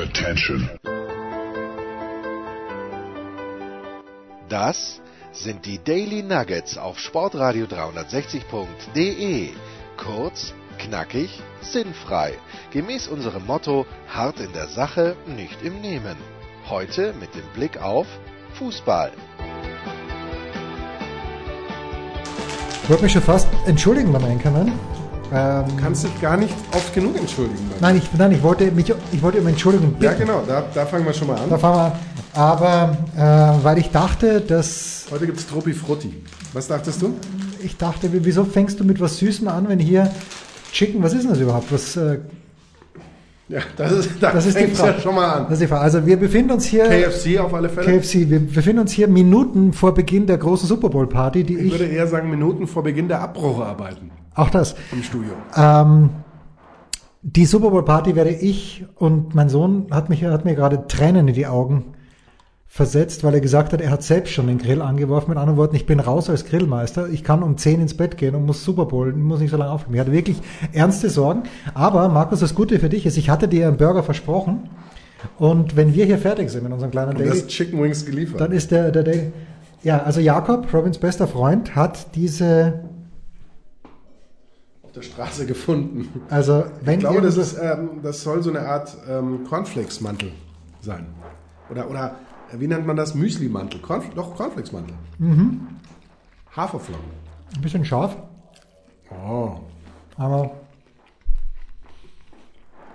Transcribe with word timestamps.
Attention. 0.00 0.70
Das 4.48 5.02
sind 5.32 5.66
die 5.66 5.78
Daily 5.78 6.22
Nuggets 6.22 6.78
auf 6.78 6.98
Sportradio 6.98 7.66
360.de. 7.66 9.50
Kurz, 9.98 10.54
knackig, 10.78 11.42
sinnfrei. 11.60 12.32
Gemäß 12.70 13.08
unserem 13.08 13.44
Motto: 13.44 13.84
hart 14.08 14.40
in 14.40 14.52
der 14.54 14.68
Sache, 14.68 15.16
nicht 15.26 15.62
im 15.62 15.82
Nehmen. 15.82 16.16
Heute 16.70 17.12
mit 17.20 17.34
dem 17.34 17.46
Blick 17.54 17.82
auf 17.82 18.06
Fußball. 18.54 19.12
Ich 22.82 22.88
wollte 22.88 23.02
mich 23.02 23.12
schon 23.12 23.22
fast 23.22 23.48
entschuldigen 23.66 24.12
beim 24.12 24.24
Einkommen. 24.24 24.72
Ähm, 25.32 25.64
Kannst 25.80 26.04
dich 26.04 26.20
gar 26.20 26.36
nicht 26.36 26.54
oft 26.72 26.92
genug 26.92 27.16
entschuldigen. 27.16 27.58
Nein, 27.80 27.98
ich, 27.98 28.18
nein, 28.18 28.32
ich 28.32 28.42
wollte 28.42 28.70
mich, 28.72 28.92
ich 29.12 29.22
wollte 29.22 29.38
um 29.40 29.46
Entschuldigung 29.46 29.92
bitten. 29.92 30.04
Ja, 30.04 30.12
genau, 30.14 30.42
da, 30.46 30.64
da 30.74 30.86
fangen 30.86 31.06
wir 31.06 31.12
schon 31.12 31.28
mal 31.28 31.38
an. 31.38 31.48
Da 31.48 31.56
fangen 31.56 31.92
wir 32.34 32.40
Aber 32.40 32.96
äh, 33.16 33.64
weil 33.64 33.78
ich 33.78 33.90
dachte, 33.90 34.40
dass. 34.40 35.06
Heute 35.10 35.26
gibt 35.26 35.38
es 35.38 35.46
Truppi 35.46 35.72
Frutti. 35.72 36.22
Was 36.52 36.66
dachtest 36.66 37.00
du? 37.02 37.14
Ich 37.62 37.76
dachte, 37.76 38.08
wieso 38.12 38.44
fängst 38.44 38.80
du 38.80 38.84
mit 38.84 39.00
was 39.00 39.18
Süßem 39.18 39.46
an, 39.46 39.68
wenn 39.68 39.78
hier 39.78 40.10
Chicken, 40.72 41.02
was 41.02 41.12
ist 41.12 41.22
denn 41.22 41.30
das 41.30 41.40
überhaupt? 41.40 41.72
Was, 41.72 41.96
äh, 41.96 42.18
ja, 43.50 43.60
das 43.76 43.92
ist, 43.92 44.10
das, 44.20 44.32
das 44.32 44.46
ist 44.46 44.58
die 44.58 44.66
Frage. 44.68 44.92
Ja 44.92 45.00
schon 45.00 45.14
mal 45.14 45.28
an. 45.28 45.42
Das 45.44 45.54
ist 45.54 45.62
die 45.62 45.66
Frage. 45.66 45.82
Also 45.82 46.06
wir 46.06 46.16
befinden 46.16 46.52
uns 46.52 46.66
hier. 46.66 46.84
KFC 46.84 47.38
auf 47.38 47.52
alle 47.52 47.68
Fälle. 47.68 47.98
KFC. 47.98 48.30
Wir 48.30 48.38
befinden 48.38 48.80
uns 48.80 48.92
hier 48.92 49.08
Minuten 49.08 49.72
vor 49.72 49.92
Beginn 49.92 50.26
der 50.26 50.38
großen 50.38 50.68
Super 50.68 50.88
Bowl 50.88 51.08
Party, 51.08 51.42
die 51.42 51.58
ich. 51.58 51.64
Ich 51.66 51.72
würde 51.72 51.86
eher 51.86 52.06
sagen 52.06 52.30
Minuten 52.30 52.68
vor 52.68 52.84
Beginn 52.84 53.08
der 53.08 53.20
Abbrucharbeiten. 53.20 54.12
Auch 54.40 54.50
das. 54.50 54.74
Im 54.92 55.02
Studio. 55.02 55.32
Ähm, 55.54 56.10
die 57.22 57.44
Super 57.44 57.70
Bowl 57.70 57.84
Party 57.84 58.16
werde 58.16 58.30
ich 58.30 58.86
und 58.96 59.34
mein 59.34 59.50
Sohn 59.50 59.88
hat, 59.90 60.08
mich, 60.08 60.24
hat 60.24 60.46
mir 60.46 60.54
gerade 60.54 60.86
Tränen 60.86 61.28
in 61.28 61.34
die 61.34 61.46
Augen 61.46 61.94
versetzt, 62.66 63.24
weil 63.24 63.34
er 63.34 63.40
gesagt 63.40 63.74
hat, 63.74 63.82
er 63.82 63.90
hat 63.90 64.02
selbst 64.02 64.32
schon 64.32 64.46
den 64.46 64.56
Grill 64.56 64.80
angeworfen. 64.80 65.28
Mit 65.28 65.38
anderen 65.38 65.58
Worten, 65.58 65.76
ich 65.76 65.84
bin 65.84 66.00
raus 66.00 66.30
als 66.30 66.46
Grillmeister. 66.46 67.08
Ich 67.08 67.22
kann 67.22 67.42
um 67.42 67.58
10 67.58 67.82
ins 67.82 67.94
Bett 67.94 68.16
gehen 68.16 68.34
und 68.34 68.46
muss 68.46 68.64
Super 68.64 68.86
Bowl, 68.86 69.12
muss 69.12 69.40
nicht 69.40 69.50
so 69.50 69.58
lange 69.58 69.72
aufnehmen. 69.72 69.96
Ich 69.96 70.00
hatte 70.00 70.12
wirklich 70.12 70.40
ernste 70.72 71.10
Sorgen. 71.10 71.42
Aber 71.74 72.08
Markus, 72.08 72.40
das 72.40 72.54
Gute 72.54 72.78
für 72.78 72.88
dich 72.88 73.04
ist, 73.04 73.18
ich 73.18 73.28
hatte 73.28 73.46
dir 73.46 73.68
einen 73.68 73.76
Burger 73.76 74.02
versprochen. 74.02 74.70
Und 75.36 75.76
wenn 75.76 75.92
wir 75.92 76.06
hier 76.06 76.16
fertig 76.16 76.48
sind 76.48 76.62
mit 76.62 76.72
unserem 76.72 76.92
kleinen 76.92 77.14
Daily, 77.14 77.28
hast 77.28 77.48
Chicken 77.48 77.82
Wings 77.82 78.06
geliefert. 78.06 78.40
Dann 78.40 78.52
ist 78.52 78.70
der, 78.70 78.90
der 78.90 79.02
Daily, 79.02 79.32
ja, 79.82 80.02
also 80.02 80.20
Jakob, 80.20 80.72
Robins 80.72 80.96
bester 80.96 81.26
Freund, 81.26 81.74
hat 81.74 82.14
diese 82.14 82.84
auf 84.90 84.94
der 84.94 85.02
Straße 85.02 85.46
gefunden. 85.46 86.20
Also, 86.30 86.64
wenn 86.82 86.94
ich 86.94 87.00
glaube, 87.00 87.20
das, 87.20 87.36
ist, 87.36 87.56
ähm, 87.60 88.00
das 88.02 88.22
soll 88.22 88.42
so 88.42 88.50
eine 88.50 88.66
Art 88.66 88.96
ähm, 89.08 89.44
Cornflakes-Mantel 89.48 90.32
sein. 90.80 91.06
Oder, 91.70 91.88
oder 91.88 92.16
äh, 92.52 92.58
wie 92.58 92.66
nennt 92.66 92.86
man 92.88 92.96
das? 92.96 93.14
Müsli-Mantel. 93.14 93.80
Corn, 93.80 94.02
doch, 94.16 94.34
Cornflakes-Mantel. 94.34 94.96
Mhm. 95.18 95.60
Haferflocken. 96.56 97.04
Ein 97.54 97.62
bisschen 97.62 97.84
scharf. 97.84 98.16
Oh. 99.10 99.60
Aber. 100.16 100.50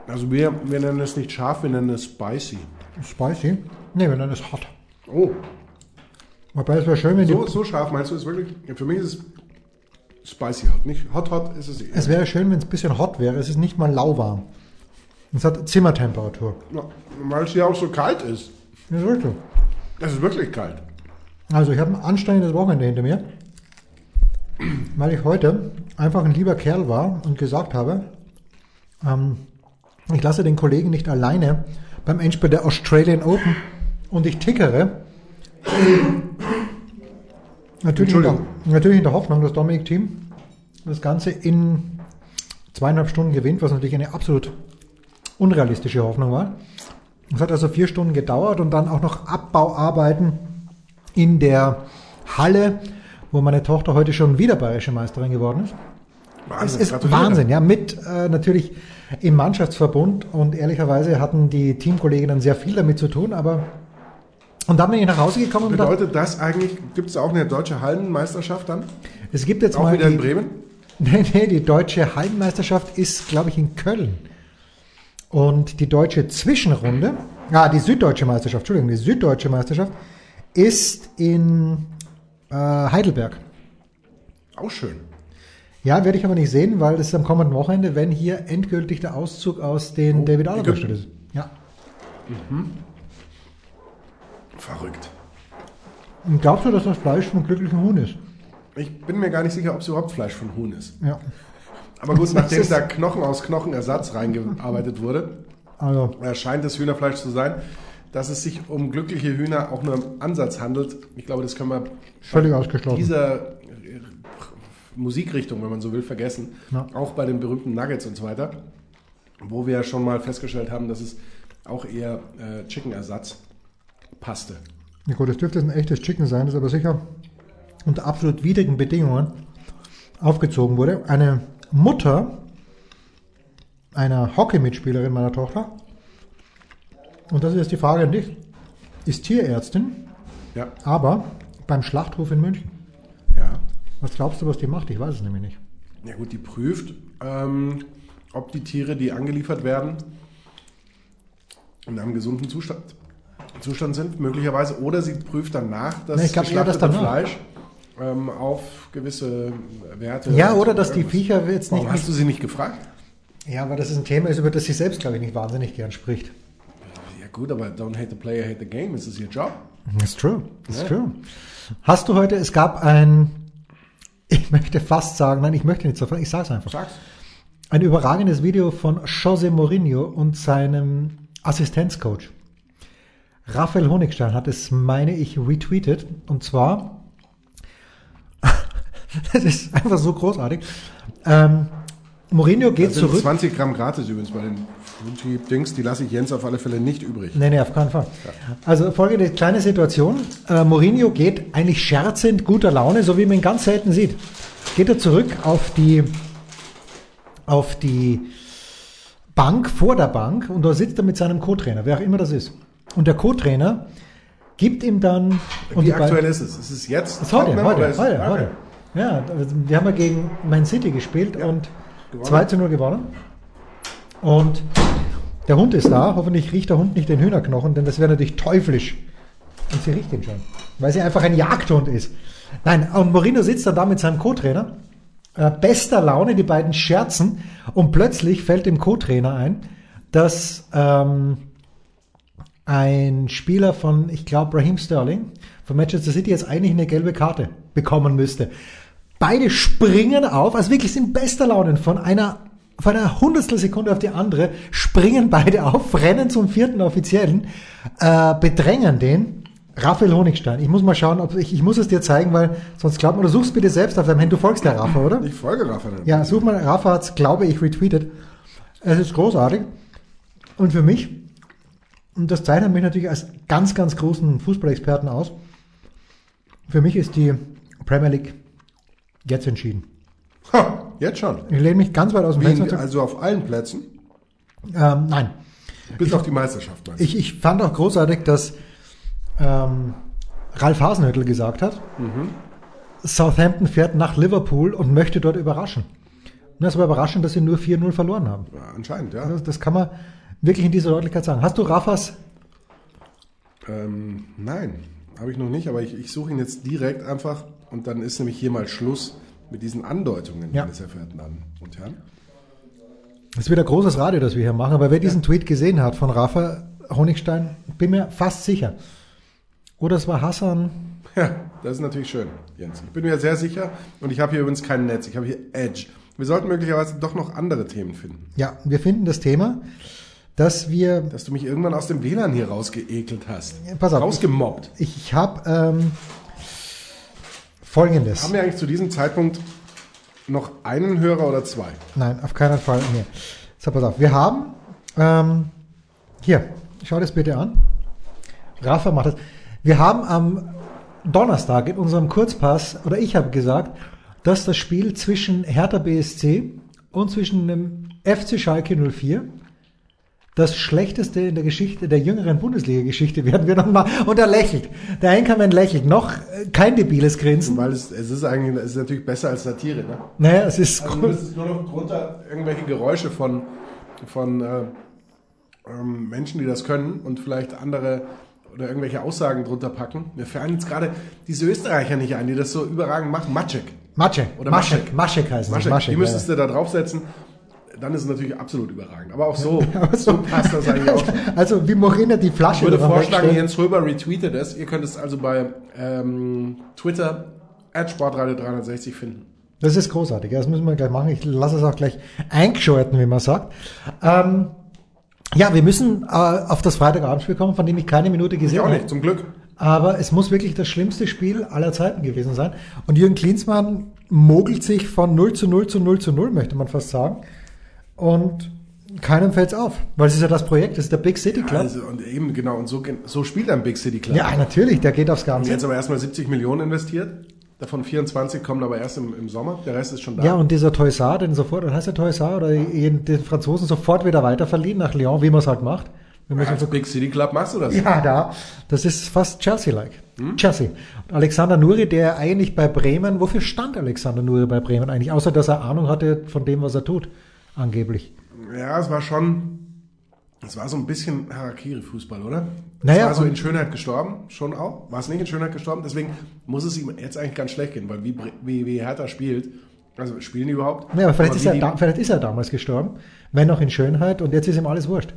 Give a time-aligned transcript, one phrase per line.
[0.08, 2.58] Also wir, wir nennen es nicht scharf, wir nennen es spicy.
[3.02, 3.58] Spicy?
[3.94, 4.68] Ne, wir nennen es hot.
[5.08, 5.32] Oh.
[6.54, 8.54] Wobei es wäre schön, wenn so, so scharf meinst du es wirklich?
[8.76, 9.26] Für mich ist es
[10.26, 11.96] Spicy hot, nicht hot hot ist es eher.
[11.96, 13.36] Es wäre schön, wenn es ein bisschen hot wäre.
[13.36, 14.44] Es ist nicht mal lauwarm.
[15.34, 16.56] Es hat Zimmertemperatur.
[16.74, 16.84] Ja,
[17.30, 18.50] weil es hier auch so kalt ist.
[18.90, 19.34] Ja, wirklich.
[20.00, 20.82] Es ist wirklich kalt.
[21.54, 23.24] Also ich habe ein anstrengendes Wochenende hinter mir,
[24.96, 28.06] weil ich heute einfach ein lieber Kerl war und gesagt habe,
[29.06, 29.38] ähm,
[30.14, 31.66] ich lasse den Kollegen nicht alleine
[32.04, 33.56] beim Endspiel der Australian Open
[34.10, 35.02] und ich tickere
[37.86, 40.32] Natürlich in, der, natürlich in der Hoffnung, dass Dominik Team
[40.86, 42.00] das Ganze in
[42.74, 44.52] zweieinhalb Stunden gewinnt, was natürlich eine absolut
[45.38, 46.54] unrealistische Hoffnung war.
[47.32, 50.34] Es hat also vier Stunden gedauert und dann auch noch Abbauarbeiten
[51.14, 51.84] in der
[52.36, 52.80] Halle,
[53.32, 55.76] wo meine Tochter heute schon wieder bayerische Meisterin geworden ist.
[56.48, 58.72] Wahnsinn, es ist Wahnsinn, ja, mit äh, natürlich
[59.22, 63.64] im Mannschaftsverbund und ehrlicherweise hatten die Teamkolleginnen sehr viel damit zu tun, aber
[64.68, 65.70] und dann bin ich nach Hause gekommen.
[65.70, 68.84] Bedeutet und das eigentlich, gibt es auch eine deutsche Hallenmeisterschaft dann?
[69.32, 70.46] Es gibt jetzt auch mal wieder die, in Bremen?
[70.98, 74.18] Nee, nee, die deutsche Hallenmeisterschaft ist, glaube ich, in Köln.
[75.28, 77.16] Und die deutsche Zwischenrunde,
[77.52, 79.92] ah, die süddeutsche Meisterschaft, Entschuldigung, die süddeutsche Meisterschaft
[80.54, 81.86] ist in
[82.50, 83.38] äh, Heidelberg.
[84.56, 85.02] Auch schön.
[85.84, 89.02] Ja, werde ich aber nicht sehen, weil das ist am kommenden Wochenende, wenn hier endgültig
[89.02, 91.08] der Auszug aus den oh, David Alaba ist.
[91.34, 91.50] Ja.
[92.50, 92.72] Mhm.
[94.66, 95.10] Verrückt.
[96.24, 98.16] Und glaubst du, dass das Fleisch von glücklichen Huhn ist?
[98.76, 100.98] Ich bin mir gar nicht sicher, ob es überhaupt Fleisch von Huhn ist.
[101.04, 101.20] Ja.
[102.00, 105.46] Aber gut, nachdem da Knochen aus Knochenersatz reingearbeitet wurde,
[105.78, 106.16] also.
[106.34, 107.62] scheint es Hühnerfleisch zu sein.
[108.12, 111.70] Dass es sich um glückliche Hühner auch nur im Ansatz handelt, ich glaube, das können
[111.70, 111.84] wir
[112.22, 112.98] völlig ausgeschlossen.
[112.98, 113.58] Dieser
[114.96, 116.56] Musikrichtung, wenn man so will, vergessen.
[116.72, 116.88] Ja.
[116.94, 118.52] Auch bei den berühmten Nuggets und so weiter,
[119.42, 121.18] wo wir schon mal festgestellt haben, dass es
[121.66, 123.38] auch eher äh, Chicken-Ersatz
[124.26, 124.56] passte.
[125.08, 127.00] Ja gut, das dürfte ein echtes Chicken sein, das aber sicher
[127.86, 129.32] unter absolut widrigen Bedingungen
[130.20, 131.08] aufgezogen wurde.
[131.08, 131.42] Eine
[131.72, 132.40] Mutter
[133.94, 135.72] einer Hockey-Mitspielerin meiner Tochter,
[137.32, 138.36] und das ist jetzt die Frage an dich,
[139.06, 140.08] ist Tierärztin,
[140.56, 140.72] ja.
[140.84, 141.24] aber
[141.68, 142.70] beim Schlachthof in München.
[143.38, 143.60] Ja.
[144.02, 144.90] Was glaubst du, was die macht?
[144.90, 145.58] Ich weiß es nämlich nicht.
[146.04, 146.94] Ja gut, die prüft,
[147.24, 147.86] ähm,
[148.34, 149.98] ob die Tiere, die angeliefert werden,
[151.86, 152.96] in einem gesunden Zustand
[153.62, 154.82] Zustand sind, möglicherweise.
[154.82, 157.38] Oder sie prüft danach das nee, geschlachtete Fleisch
[158.00, 158.62] ähm, auf
[158.92, 159.54] gewisse
[159.98, 160.32] Werte.
[160.32, 161.84] Ja, oder dass die Viecher jetzt nicht.
[161.84, 162.78] Warum hast du sie nicht gefragt?
[163.48, 165.76] Ja, weil das ist ein Thema ist, über das sie selbst, glaube ich, nicht wahnsinnig
[165.76, 166.32] gern spricht.
[167.22, 168.96] Ja gut, aber don't hate the player, hate the game.
[168.96, 169.52] Is this your job?
[170.00, 170.42] That's true.
[170.66, 170.88] That's ja.
[170.88, 171.12] true.
[171.84, 173.32] Hast du heute, es gab ein,
[174.28, 176.72] ich möchte fast sagen, nein, ich möchte nicht so, ich sage es einfach.
[176.72, 176.94] Sag's.
[177.70, 182.30] Ein überragendes Video von Jose Mourinho und seinem Assistenzcoach.
[183.48, 186.06] Raphael Honigstein hat es, meine ich, retweetet.
[186.28, 187.04] Und zwar,
[189.34, 190.62] das ist einfach so großartig.
[191.26, 191.68] Ähm,
[192.32, 193.22] Mourinho geht sind zurück.
[193.22, 195.76] 20 Gramm gratis übrigens bei den Fruity-Dings.
[195.76, 197.36] Die lasse ich Jens auf alle Fälle nicht übrig.
[197.36, 198.08] Nee, nee, auf keinen Fall.
[198.66, 200.22] Also folgende kleine Situation.
[200.50, 204.16] Äh, Mourinho geht eigentlich scherzend, guter Laune, so wie man ihn ganz selten sieht.
[204.76, 206.04] Geht er zurück auf die,
[207.46, 208.22] auf die
[209.36, 212.32] Bank, vor der Bank, und da sitzt er mit seinem Co-Trainer, wer auch immer das
[212.32, 212.54] ist.
[212.96, 213.88] Und der Co-Trainer
[214.58, 215.40] gibt ihm dann...
[215.74, 216.58] Und Wie aktuell ist es?
[216.58, 217.22] Ist es jetzt?
[217.22, 218.30] Ist heute, Tottenham heute, heute, Okay.
[218.30, 218.52] heute.
[218.94, 219.24] Ja,
[219.68, 221.70] wir haben ja gegen Man City gespielt und
[222.12, 222.26] gewonnen.
[222.26, 223.08] 2 zu 0 gewonnen.
[224.22, 224.64] Und
[225.50, 226.16] der Hund ist da.
[226.16, 228.98] Hoffentlich riecht der Hund nicht den Hühnerknochen, denn das wäre natürlich teuflisch.
[229.74, 230.36] Und sie riecht ihn schon.
[230.80, 232.14] Weil sie einfach ein Jagdhund ist.
[232.64, 234.78] Nein, und Morino sitzt dann da mit seinem Co-Trainer.
[235.36, 237.44] Äh, bester Laune, die beiden scherzen.
[237.74, 239.62] Und plötzlich fällt dem Co-Trainer ein,
[240.12, 241.38] dass ähm,
[242.66, 245.32] ein Spieler von, ich glaube, Raheem Sterling
[245.64, 248.50] von Manchester City jetzt eigentlich eine gelbe Karte bekommen müsste.
[249.20, 252.40] Beide springen auf, also wirklich sind bester Laune von einer
[252.80, 257.48] von einer Hundertstel Sekunde auf die andere springen beide auf, rennen zum vierten Offiziellen,
[258.00, 259.44] äh, bedrängen den.
[259.78, 260.62] Raphael Honigstein.
[260.62, 263.26] Ich muss mal schauen, ob ich, ich muss es dir zeigen, weil sonst glaubt man,
[263.26, 264.36] du suchst bitte selbst auf deinem Handy.
[264.36, 265.22] Du folgst der Rafa, oder?
[265.22, 265.90] Ich folge Rafa.
[266.06, 268.10] Ja, such mal, Rafa hat's, glaube ich, retweetet.
[268.80, 269.62] Es ist großartig.
[270.58, 271.10] Und für mich,
[272.16, 275.32] und das zeichnet mich natürlich als ganz, ganz großen Fußballexperten aus,
[276.70, 277.34] für mich ist die
[277.86, 278.34] Premier League
[279.30, 279.84] jetzt entschieden.
[280.54, 281.40] Ha, jetzt schon.
[281.50, 282.80] Ich lehne mich ganz weit aus dem Fenster.
[282.80, 283.82] also auf allen Plätzen.
[284.74, 285.32] ähm, nein,
[285.98, 287.04] Bis auf die Meisterschaft, meinst du?
[287.04, 288.54] ich, ich fand auch großartig, dass
[289.40, 289.94] ähm,
[290.56, 291.82] Ralf Hasenhüttl gesagt hat,
[293.04, 295.84] Southampton fährt nach Liverpool und möchte dort überraschen.
[296.58, 298.46] Und das war überraschend, dass sie nur 4-0 verloren haben.
[298.54, 299.28] Ja, anscheinend, ja.
[299.28, 299.90] Das, das kann man
[300.42, 301.42] wirklich in dieser Deutlichkeit sagen.
[301.42, 302.14] Hast du Rafas?
[303.68, 304.76] Ähm, nein,
[305.20, 308.20] habe ich noch nicht, aber ich, ich suche ihn jetzt direkt einfach und dann ist
[308.20, 309.18] nämlich hier mal Schluss
[309.50, 310.64] mit diesen Andeutungen, Ja.
[310.64, 311.96] meine sehr verehrten Damen und Herren.
[313.36, 315.96] Das ist wieder großes Radio, das wir hier machen, aber wer diesen Tweet gesehen hat
[315.96, 318.76] von Rafa Honigstein, bin mir fast sicher.
[319.78, 320.70] Oder es war Hassan.
[321.16, 322.28] Ja, das ist natürlich schön,
[322.58, 322.82] Jens.
[322.86, 323.72] Ich bin mir sehr sicher
[324.02, 325.88] und ich habe hier übrigens kein Netz, ich habe hier Edge.
[326.18, 328.28] Wir sollten möglicherweise doch noch andere Themen finden.
[328.36, 329.60] Ja, wir finden das Thema,
[330.36, 331.02] dass wir.
[331.02, 333.56] Dass du mich irgendwann aus dem WLAN hier rausgeekelt hast.
[333.80, 334.02] pass auf.
[334.02, 334.72] Rausgemobbt.
[334.78, 335.92] Ich, ich habe ähm,
[337.64, 338.24] Folgendes.
[338.24, 339.40] Haben wir eigentlich zu diesem Zeitpunkt
[340.28, 341.68] noch einen Hörer oder zwei?
[341.96, 343.06] Nein, auf keinen Fall mehr.
[343.58, 344.00] So, pass auf.
[344.00, 344.54] Wir haben,
[344.98, 345.46] ähm,
[346.22, 346.50] hier,
[346.84, 347.58] schau das bitte an.
[348.62, 349.16] Rafa macht das.
[349.64, 350.56] Wir haben am
[351.04, 353.78] Donnerstag in unserem Kurzpass, oder ich habe gesagt,
[354.24, 356.54] dass das Spiel zwischen Hertha BSC
[356.92, 359.24] und zwischen dem FC Schalke 04
[360.36, 363.86] das schlechteste in der Geschichte, der jüngeren Bundesliga-Geschichte werden wir nochmal.
[364.06, 364.70] Und er lächelt.
[365.02, 365.86] Der Einkommen lächelt.
[365.86, 366.12] Noch
[366.52, 367.56] kein debiles Grinsen.
[367.56, 369.98] Weil es, es ist eigentlich es ist natürlich besser als Satire, ne?
[370.18, 373.44] Naja, es ist Also du müsstest nur noch drunter irgendwelche Geräusche von,
[374.06, 374.64] von äh,
[375.70, 378.02] ähm, Menschen, die das können und vielleicht andere
[378.54, 380.12] oder irgendwelche Aussagen drunter packen.
[380.16, 380.92] Mir fallen jetzt gerade
[381.28, 383.34] diese Österreicher nicht ein, die das so überragend machen.
[383.34, 383.64] Matschek.
[383.96, 384.28] Maciek.
[384.38, 384.52] Oder.
[384.52, 384.94] Maciek.
[384.94, 385.70] Maciek heißt es.
[385.70, 385.94] Maschek.
[385.94, 387.04] Die müsstest du da draufsetzen.
[387.80, 389.14] Dann ist es natürlich absolut überragend.
[389.14, 391.04] Aber auch so, Aber so passt das eigentlich auch.
[391.36, 393.34] Also wie Morena die Flasche Ich würde vorschlagen.
[393.34, 394.56] Jens Röber retweetet es.
[394.58, 397.34] Ihr könnt es also bei ähm, Twitter
[397.74, 399.26] at Sportradio 360 finden.
[399.60, 400.32] Das ist großartig.
[400.32, 401.10] Das müssen wir gleich machen.
[401.10, 401.98] Ich lasse es auch gleich
[402.30, 403.54] eingeschalten, wie man sagt.
[404.04, 404.48] Ähm,
[405.34, 408.60] ja, wir müssen äh, auf das Freitagabendspiel kommen, von dem ich keine Minute Ich gesehen
[408.60, 408.76] auch habe.
[408.76, 409.26] nicht, zum Glück.
[409.58, 412.54] Aber es muss wirklich das schlimmste Spiel aller Zeiten gewesen sein.
[412.88, 416.68] Und Jürgen Klinsmann mogelt sich von 0 zu 0 zu 0 zu 0, möchte man
[416.68, 417.22] fast sagen.
[417.96, 418.52] Und
[419.02, 419.74] keinem fällt's auf.
[419.96, 421.62] Weil es ist ja das Projekt, das ist der Big City Club.
[421.62, 424.16] Also, und eben, genau, und so, so spielt ein Big City Club.
[424.16, 425.52] Ja, natürlich, der geht aufs Und Ganze.
[425.52, 427.26] jetzt aber erstmal 70 Millionen investiert.
[427.58, 429.60] Davon 24 kommen aber erst im, im Sommer.
[429.66, 430.24] Der Rest ist schon da.
[430.24, 434.04] Ja, und dieser Toysar, den sofort, oder heißt der Toysar, oder jeden- den Franzosen sofort
[434.06, 435.86] wieder weiterverliehen nach Lyon, wie man es halt macht.
[436.28, 437.76] Wenn man Als so Big City Club machst du das.
[437.76, 438.34] Ja, da.
[438.68, 439.92] Das ist fast Chelsea-like.
[440.38, 440.70] Chelsea.
[441.08, 445.12] Und Alexander Nuri, der eigentlich bei Bremen, wofür stand Alexander Nuri bei Bremen eigentlich?
[445.12, 447.08] Außer, dass er Ahnung hatte von dem, was er tut.
[447.56, 448.14] Angeblich.
[448.56, 449.60] Ja, es war schon,
[450.46, 452.48] es war so ein bisschen Harakiri-Fußball, oder?
[452.84, 454.92] Naja, es war so in Schönheit gestorben, schon auch.
[454.92, 455.82] War es nicht in Schönheit gestorben?
[455.84, 456.10] Deswegen
[456.46, 459.50] muss es ihm jetzt eigentlich ganz schlecht gehen, weil wie, wie, wie Hertha spielt,
[459.98, 460.94] also spielen die überhaupt?
[460.98, 462.98] Ja, aber vielleicht, Aber ist er da, vielleicht ist er damals gestorben,
[463.32, 465.14] wenn auch in Schönheit, und jetzt ist ihm alles wurscht.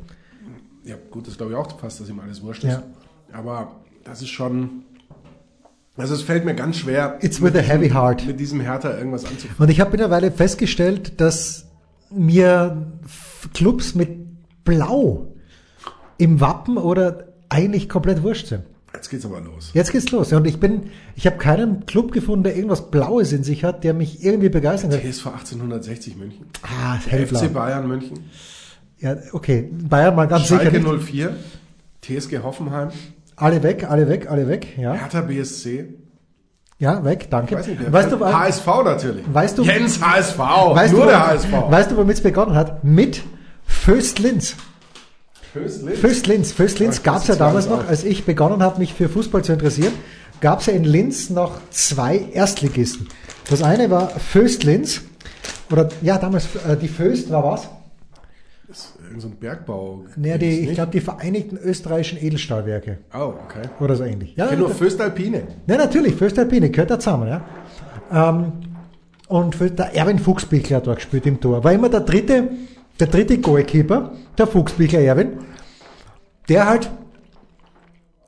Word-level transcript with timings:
Ja, 0.85 0.95
gut, 1.11 1.26
das 1.26 1.37
glaube 1.37 1.52
ich 1.52 1.59
auch 1.59 1.78
fast, 1.78 2.00
dass 2.00 2.09
ihm 2.09 2.21
alles 2.21 2.42
wurscht 2.42 2.64
ist. 2.64 2.73
Ja. 2.73 2.83
Aber 3.33 3.73
das 4.04 4.23
ist 4.23 4.30
schon, 4.30 4.85
also 5.97 6.14
es 6.14 6.23
fällt 6.23 6.45
mir 6.47 6.54
ganz 6.54 6.78
schwer, 6.78 7.18
It's 7.21 7.42
with 7.42 7.54
a 7.54 7.59
heavy 7.59 7.90
heart. 7.90 8.25
mit 8.26 8.40
diesem 8.40 8.61
Hertha 8.61 8.97
irgendwas 8.97 9.26
anzufangen. 9.26 9.57
Und 9.59 9.68
ich 9.68 9.80
habe 9.80 9.90
mittlerweile 9.90 10.30
festgestellt, 10.30 11.21
dass 11.21 11.67
mir 12.10 12.86
Clubs 13.54 13.94
mit 13.94 14.08
Blau 14.64 15.34
im 16.18 16.40
Wappen 16.40 16.76
oder 16.76 17.28
eigentlich 17.48 17.88
komplett 17.88 18.22
wurscht 18.22 18.48
sind. 18.48 18.64
Jetzt 18.94 19.10
geht's 19.10 19.24
aber 19.26 19.40
los. 19.40 19.70
Jetzt 19.74 19.92
geht's 19.92 20.10
los. 20.10 20.32
Und 20.32 20.46
ich 20.46 20.58
bin, 20.58 20.90
ich 21.14 21.26
habe 21.26 21.36
keinen 21.36 21.86
Club 21.86 22.10
gefunden, 22.10 22.44
der 22.44 22.56
irgendwas 22.56 22.90
Blaues 22.90 23.32
in 23.32 23.44
sich 23.44 23.62
hat, 23.62 23.84
der 23.84 23.94
mich 23.94 24.24
irgendwie 24.24 24.48
begeistern 24.48 24.90
kann. 24.90 25.00
TSV 25.00 25.26
1860 25.26 26.16
München. 26.16 26.46
Ah, 26.62 26.98
hellblau. 27.06 27.38
FC 27.38 27.52
Bayern 27.52 27.86
München. 27.86 28.18
Ja, 28.98 29.16
okay. 29.32 29.70
Bayern 29.88 30.16
mal 30.16 30.26
ganz 30.26 30.46
Schalke 30.46 30.70
sicher. 30.70 30.92
Nicht. 30.92 31.10
04. 31.10 31.36
TSG 32.00 32.38
Hoffenheim. 32.42 32.88
Alle 33.36 33.62
weg, 33.62 33.88
alle 33.88 34.08
weg, 34.08 34.28
alle 34.28 34.48
weg, 34.48 34.76
ja. 34.78 34.94
Hertha 34.94 35.20
BSC. 35.20 35.94
Ja, 36.80 37.04
weg, 37.04 37.28
danke. 37.28 37.54
Ich 37.54 37.61
weiß 37.61 37.66
nicht, 37.66 37.92
weißt 37.92 38.12
du, 38.12 38.25
HSV 38.25 38.66
natürlich. 38.85 39.25
Weißt 39.32 39.58
du, 39.58 39.64
Jens 39.64 40.00
HSV, 40.00 40.38
weißt 40.38 40.92
nur 40.92 41.02
du, 41.04 41.08
der 41.08 41.26
HSV. 41.26 41.52
Weißt 41.68 41.90
du, 41.90 41.97
womit 41.97 42.16
es 42.16 42.23
begonnen 42.23 42.54
hat? 42.54 42.85
Mit 42.85 43.23
Föst-Linz. 43.64 44.54
Föst-Linz? 45.52 45.99
Föst-Linz. 45.99 46.52
Föst-Linz 46.52 46.97
Ja, 46.99 47.02
gab 47.02 47.23
es 47.23 47.26
ja 47.26 47.35
damals 47.35 47.68
noch, 47.68 47.88
als 47.88 48.04
ich 48.04 48.25
begonnen 48.25 48.62
habe, 48.62 48.78
mich 48.78 48.94
für 48.94 49.08
Fußball 49.08 49.42
zu 49.42 49.52
interessieren, 49.52 49.92
gab 50.40 50.61
es 50.61 50.66
ja 50.66 50.73
in 50.73 50.85
Linz 50.85 51.30
noch 51.30 51.58
zwei 51.70 52.26
Erstligisten. 52.32 53.08
Das 53.50 53.62
eine 53.62 53.90
war 53.90 54.11
Föst-Linz, 54.11 55.00
oder 55.73 55.88
ja, 56.00 56.18
damals, 56.18 56.47
äh, 56.68 56.76
die 56.76 56.88
Föst 56.88 57.30
war 57.30 57.42
was? 57.44 57.68
Das 58.68 58.76
ist 58.80 58.98
irgend 59.02 59.22
so 59.22 59.28
ein 59.28 59.37
Bergbau. 59.37 60.04
Naja, 60.16 60.37
die, 60.37 60.68
ich 60.68 60.75
glaube, 60.75 60.92
die 60.92 61.00
Vereinigten 61.00 61.56
Österreichischen 61.56 62.22
Edelstahlwerke. 62.22 62.98
Oh, 63.14 63.32
okay. 63.46 63.62
Oder 63.80 63.96
so 63.96 64.04
ähnlich. 64.04 64.37
Ja, 64.37 64.44
Ich 64.44 64.50
kenne 64.50 64.60
nur 64.60 64.70
Föstalpine. 64.70 65.44
Ja, 65.66 65.78
natürlich, 65.78 66.14
Föstalpine, 66.14 66.68
gehört 66.68 66.90
da 66.90 66.98
zusammen, 66.98 67.28
ja. 67.28 67.40
Ähm, 68.12 68.52
und 69.28 69.58
der 69.58 69.96
Erwin 69.96 70.18
Fuchsbichler 70.18 70.78
hat 70.78 70.87
da 70.87 70.94
gespielt 70.94 71.25
im 71.25 71.40
Tor. 71.40 71.64
War 71.64 71.72
immer 71.72 71.88
der 71.88 72.00
dritte, 72.00 72.50
der 73.00 73.06
dritte 73.06 73.38
Goalkeeper, 73.38 74.12
der 74.37 74.46
Fuchsbichler 74.46 75.00
Erwin, 75.00 75.38
der 76.50 76.66
halt, 76.66 76.90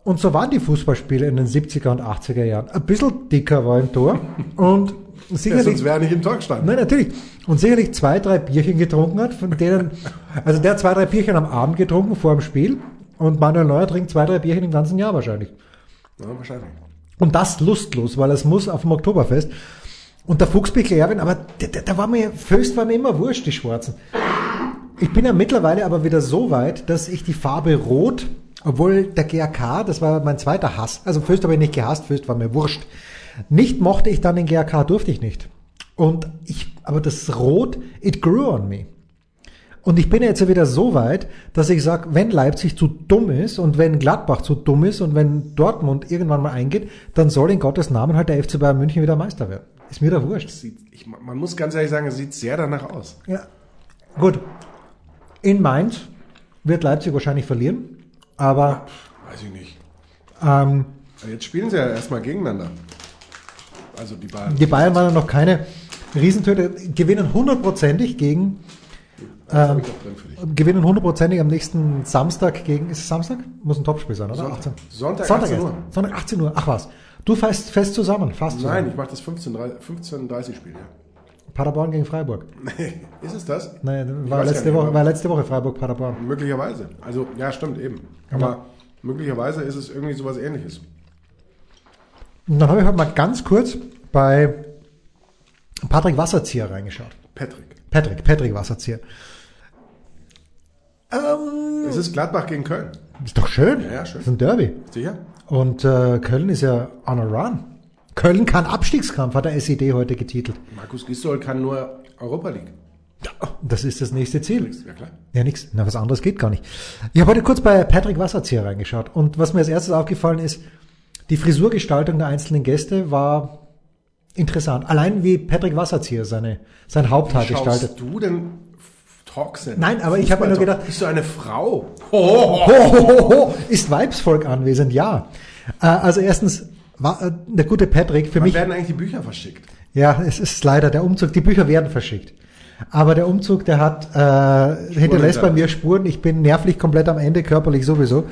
und 0.05 0.21
so 0.21 0.33
waren 0.33 0.51
die 0.51 0.61
Fußballspiele 0.61 1.27
in 1.27 1.37
den 1.37 1.47
70er 1.47 1.91
und 1.91 2.01
80er 2.01 2.45
Jahren, 2.45 2.71
ein 2.71 2.83
bisschen 2.87 3.29
dicker 3.29 3.67
war 3.67 3.79
im 3.79 3.93
Tor 3.93 4.19
und 4.57 4.95
Ja, 5.29 5.37
sicherlich, 5.37 5.65
sonst 5.65 5.85
wäre 5.85 5.97
er 5.97 6.01
nicht 6.01 6.13
im 6.13 6.23
Tor 6.23 6.37
gestanden. 6.37 6.67
Nein, 6.67 6.77
natürlich. 6.77 7.09
Und 7.47 7.61
sicherlich 7.61 7.93
zwei, 7.93 8.19
drei 8.19 8.39
Bierchen 8.39 8.79
getrunken 8.79 9.21
hat, 9.21 9.35
von 9.35 9.57
denen, 9.57 9.91
also 10.45 10.61
der 10.61 10.73
hat 10.73 10.81
zwei, 10.81 10.95
drei 10.95 11.07
Bierchen 11.07 11.37
am 11.37 11.47
Abend 11.47 11.77
getrunken 11.77 12.17
vor 12.17 12.35
dem 12.35 12.41
Spiel 12.41 12.79
und 13.19 13.39
Manuel 13.39 13.67
Neuer 13.67 13.87
trinkt 13.87 14.11
zwei, 14.11 14.25
drei 14.25 14.39
Bierchen 14.39 14.65
im 14.65 14.71
ganzen 14.71 14.99
Jahr 14.99 15.15
wahrscheinlich. 15.15 15.51
Ja, 16.19 16.27
wahrscheinlich. 16.37 16.69
Und 17.19 17.35
das 17.35 17.61
lustlos, 17.61 18.17
weil 18.17 18.31
es 18.31 18.45
muss 18.45 18.69
auf 18.69 18.81
dem 18.81 18.93
Oktoberfest. 18.93 19.51
Und 20.27 20.41
der 20.41 20.49
Fuchsbichler 20.49 20.97
Erwin, 20.97 21.21
aber 21.21 21.35
der 21.61 21.99
war 21.99 22.07
mir, 22.07 22.31
Föst 22.33 22.77
war 22.77 22.85
mir 22.85 22.95
immer 22.95 23.19
wurscht, 23.19 23.47
die 23.47 23.53
Schwarzen. 23.53 23.95
Ich 25.01 25.13
bin 25.13 25.25
ja 25.25 25.33
mittlerweile 25.33 25.85
aber 25.85 26.05
wieder 26.05 26.21
so 26.21 26.51
weit, 26.51 26.89
dass 26.89 27.09
ich 27.09 27.25
die 27.25 27.33
Farbe 27.33 27.75
Rot, 27.75 28.27
obwohl 28.65 29.05
der 29.05 29.25
GAK, 29.25 29.87
das 29.87 30.03
war 30.03 30.23
mein 30.23 30.39
zweiter 30.39 30.77
Hass, 30.77 31.03
also 31.05 31.21
Föst 31.21 31.43
habe 31.43 31.55
ich 31.55 31.59
nicht 31.59 31.75
gehasst, 31.75 32.05
Föst 32.05 32.29
war 32.29 32.37
mir 32.37 32.53
wurscht. 32.55 32.83
Nicht 33.49 33.81
mochte 33.81 34.11
ich 34.11 34.21
dann 34.21 34.37
den 34.37 34.47
GAK, 34.47 34.87
durfte 34.87 35.11
ich 35.11 35.21
nicht. 35.21 35.49
Und 35.97 36.29
ich, 36.45 36.75
aber 36.85 37.01
das 37.01 37.39
Rot, 37.39 37.79
it 38.01 38.23
grew 38.23 38.49
on 38.51 38.69
me. 38.69 38.87
Und 39.83 39.99
ich 39.99 40.11
bin 40.11 40.23
jetzt 40.23 40.41
ja 40.41 40.49
wieder 40.49 40.67
so 40.67 40.93
weit, 40.93 41.27
dass 41.55 41.71
ich 41.71 41.83
sage, 41.83 42.09
wenn 42.13 42.31
Leipzig 42.31 42.77
zu 42.77 42.87
dumm 42.87 43.31
ist 43.31 43.59
und 43.59 43.79
wenn 43.79 43.99
Gladbach 43.99 44.43
zu 44.43 44.55
dumm 44.55 44.85
ist 44.85 45.01
und 45.01 45.15
wenn 45.15 45.55
Dortmund 45.55 46.11
irgendwann 46.11 46.43
mal 46.43 46.53
eingeht, 46.53 46.91
dann 47.15 47.31
soll 47.31 47.51
in 47.51 47.59
Gottes 47.61 47.89
Namen 47.89 48.15
halt 48.17 48.29
der 48.29 48.43
FC 48.43 48.59
Bayern 48.59 48.77
München 48.79 49.03
wieder 49.03 49.17
Meister 49.17 49.49
werden. 49.49 49.65
Ist 49.91 50.03
mir 50.03 50.11
da 50.11 50.23
wurscht. 50.27 50.51
Sieht, 50.51 50.77
ich, 50.93 51.07
man 51.07 51.37
muss 51.39 51.57
ganz 51.57 51.75
ehrlich 51.75 51.91
sagen, 51.91 52.07
es 52.07 52.17
sieht 52.17 52.35
sehr 52.35 52.57
danach 52.59 52.91
aus. 52.91 53.19
Ja. 53.27 53.41
Gut. 54.19 54.39
In 55.43 55.63
Mainz 55.63 56.01
wird 56.63 56.85
Leipzig 56.85 57.15
wahrscheinlich 57.15 57.47
verlieren, 57.47 57.97
aber 58.37 58.87
Weiß 59.31 59.43
ich 59.43 59.51
nicht. 59.51 59.79
ähm, 60.43 60.85
jetzt 61.27 61.45
spielen 61.45 61.71
sie 61.71 61.77
ja 61.77 61.89
erstmal 61.89 62.21
gegeneinander. 62.21 62.71
Also 64.01 64.17
die 64.17 64.27
Bayern. 64.27 64.57
die 64.57 64.67
Bayern 64.67 64.95
waren 64.95 65.09
ja 65.09 65.13
noch 65.13 65.27
keine 65.27 65.67
Riesentöte, 66.15 66.71
gewinnen 66.95 67.33
hundertprozentig 67.35 68.17
gegen 68.17 68.61
dich. 69.51 70.55
gewinnen 70.55 70.85
hundertprozentig 70.85 71.41
am 71.41 71.49
nächsten 71.49 72.05
Samstag 72.05 72.65
gegen, 72.65 72.91
ist 72.91 72.99
es 72.99 73.09
Samstag? 73.09 73.39
Muss 73.63 73.79
ein 73.79 73.85
Topspiel 73.85 74.15
sein, 74.15 74.31
oder? 74.31 74.37
Sonntag. 74.37 74.59
18. 74.59 74.73
Sonntag, 74.89 75.27
Sonntag 75.27 75.43
18 75.43 75.55
erst. 75.55 75.65
Uhr. 75.65 75.75
Sonntag 75.91 76.15
18 76.15 76.41
Uhr. 76.41 76.53
Ach 76.55 76.67
was. 76.67 76.89
Du 77.25 77.37
fährst 77.37 77.71
fest 77.71 77.95
zusammen, 77.95 78.33
fast 78.33 78.57
Nein, 78.57 78.63
zusammen. 78.63 78.89
ich 78.89 78.97
mache 78.97 79.11
das 79.11 79.23
15.30 79.23 79.81
15, 79.81 80.55
Spiel, 80.55 80.73
ja. 80.73 80.79
Paderborn 81.53 81.91
gegen 81.91 82.05
Freiburg. 82.05 82.47
Ist 83.23 83.35
es 83.35 83.45
das? 83.45 83.75
Nein, 83.83 84.31
war 84.31 84.45
letzte, 84.45 84.73
Woche, 84.73 84.95
war 84.95 85.05
letzte 85.05 85.29
Woche 85.29 85.45
Freiburg-Paderborn. 85.45 86.27
Möglicherweise. 86.27 86.89
Also, 87.01 87.27
ja, 87.37 87.53
stimmt, 87.53 87.79
eben. 87.79 88.01
Aber 88.31 88.67
möglicherweise 89.03 89.63
ist 89.63 89.75
es 89.75 89.91
irgendwie 89.91 90.15
sowas 90.15 90.39
ähnliches. 90.39 90.81
Und 92.51 92.59
dann 92.59 92.69
habe 92.69 92.81
ich 92.81 92.87
heute 92.87 92.97
mal 92.97 93.05
ganz 93.13 93.45
kurz 93.45 93.77
bei 94.11 94.53
Patrick 95.89 96.17
Wasserzieher 96.17 96.69
reingeschaut. 96.69 97.11
Patrick. 97.37 97.77
Patrick, 97.91 98.25
Patrick 98.25 98.53
Wasserzieher. 98.55 98.99
Ähm, 101.13 101.87
Es 101.89 101.95
ist 101.97 102.13
Gladbach 102.13 102.47
gegen 102.47 102.65
Köln. 102.65 102.91
ist 103.25 103.39
doch 103.39 103.47
schön. 103.47 103.83
Ja, 103.83 103.93
ja, 103.93 104.05
schön. 104.07 104.19
Das 104.19 104.27
ist 104.27 104.33
ein 104.33 104.39
Derby. 104.39 104.73
Sicher? 104.91 105.19
Und 105.47 105.85
äh, 105.85 106.19
Köln 106.19 106.49
ist 106.49 106.63
ja 106.63 106.89
on 107.07 107.21
a 107.21 107.23
run. 107.23 107.65
Köln 108.17 108.47
kann 108.47 108.67
Abstiegskampf, 108.67 109.37
hat 109.37 109.45
der 109.45 109.55
SED 109.55 109.93
heute 109.93 110.17
getitelt. 110.17 110.59
Markus 110.75 111.07
Gisdol 111.07 111.39
kann 111.39 111.63
nur 111.63 112.01
Europa 112.19 112.49
League. 112.49 112.73
Das 113.63 113.85
ist 113.85 114.01
das 114.01 114.11
nächste 114.11 114.41
Ziel. 114.41 114.73
Ja, 114.87 114.93
klar. 114.93 115.11
Ja, 115.35 115.45
nix. 115.45 115.69
Na, 115.73 115.87
was 115.87 115.95
anderes 115.95 116.21
geht 116.21 116.39
gar 116.41 116.51
nicht. 116.51 116.65
Ich 117.13 117.21
habe 117.21 117.31
heute 117.31 117.43
kurz 117.45 117.61
bei 117.61 117.85
Patrick 117.85 118.19
Wasserzieher 118.19 118.65
reingeschaut. 118.65 119.15
Und 119.15 119.39
was 119.39 119.53
mir 119.53 119.61
als 119.61 119.69
erstes 119.69 119.93
aufgefallen 119.93 120.41
ist, 120.41 120.61
die 121.31 121.37
Frisurgestaltung 121.37 122.19
der 122.19 122.27
einzelnen 122.27 122.63
Gäste 122.63 123.11
war 123.11 123.69
interessant. 124.35 124.89
Allein 124.89 125.23
wie 125.23 125.39
Patrick 125.39 125.77
Wasserzieher 125.77 126.25
seine, 126.25 126.61
sein 126.89 127.11
Haupthaar 127.11 127.45
gestaltet. 127.45 127.91
Schaust 127.91 128.01
du 128.01 128.21
denn 128.21 128.43
Talksender? 129.33 129.79
Nein, 129.79 130.03
aber 130.03 130.19
ich 130.19 130.31
habe 130.33 130.43
mir 130.45 130.51
nur 130.51 130.59
gedacht- 130.59 130.85
Bist 130.87 131.01
du 131.01 131.07
eine 131.07 131.23
Frau? 131.23 131.87
Ho, 132.13 132.67
ho, 132.67 132.67
ho, 132.67 133.29
ho, 133.29 133.55
ist 133.69 133.91
Weibsvolk 133.91 134.45
anwesend? 134.47 134.93
Ja. 134.93 135.29
Äh, 135.81 135.87
also 135.87 136.21
erstens, 136.21 136.67
war, 136.99 137.23
äh, 137.23 137.31
der 137.47 137.65
gute 137.65 137.87
Patrick 137.87 138.27
für 138.29 138.37
Wann 138.41 138.45
mich, 138.45 138.55
werden 138.55 138.73
eigentlich 138.73 138.89
die 138.89 138.93
Bücher 138.95 139.23
verschickt? 139.23 139.69
ja, 139.93 140.21
es 140.27 140.41
ist 140.41 140.63
leider 140.65 140.91
der 140.91 141.05
Umzug, 141.05 141.33
die 141.33 141.41
Bücher 141.41 141.69
werden 141.69 141.91
verschickt. 141.91 142.35
Aber 142.91 143.15
der 143.15 143.29
Umzug, 143.29 143.67
der 143.67 143.79
hat, 143.79 144.09
äh, 144.17 144.95
hinterlässt 144.95 145.41
bei 145.43 145.51
mir 145.51 145.69
Spuren. 145.69 146.07
Ich 146.07 146.23
bin 146.23 146.41
nervlich 146.41 146.79
komplett 146.79 147.09
am 147.11 147.19
Ende, 147.19 147.43
körperlich 147.43 147.85
sowieso. 147.85 148.25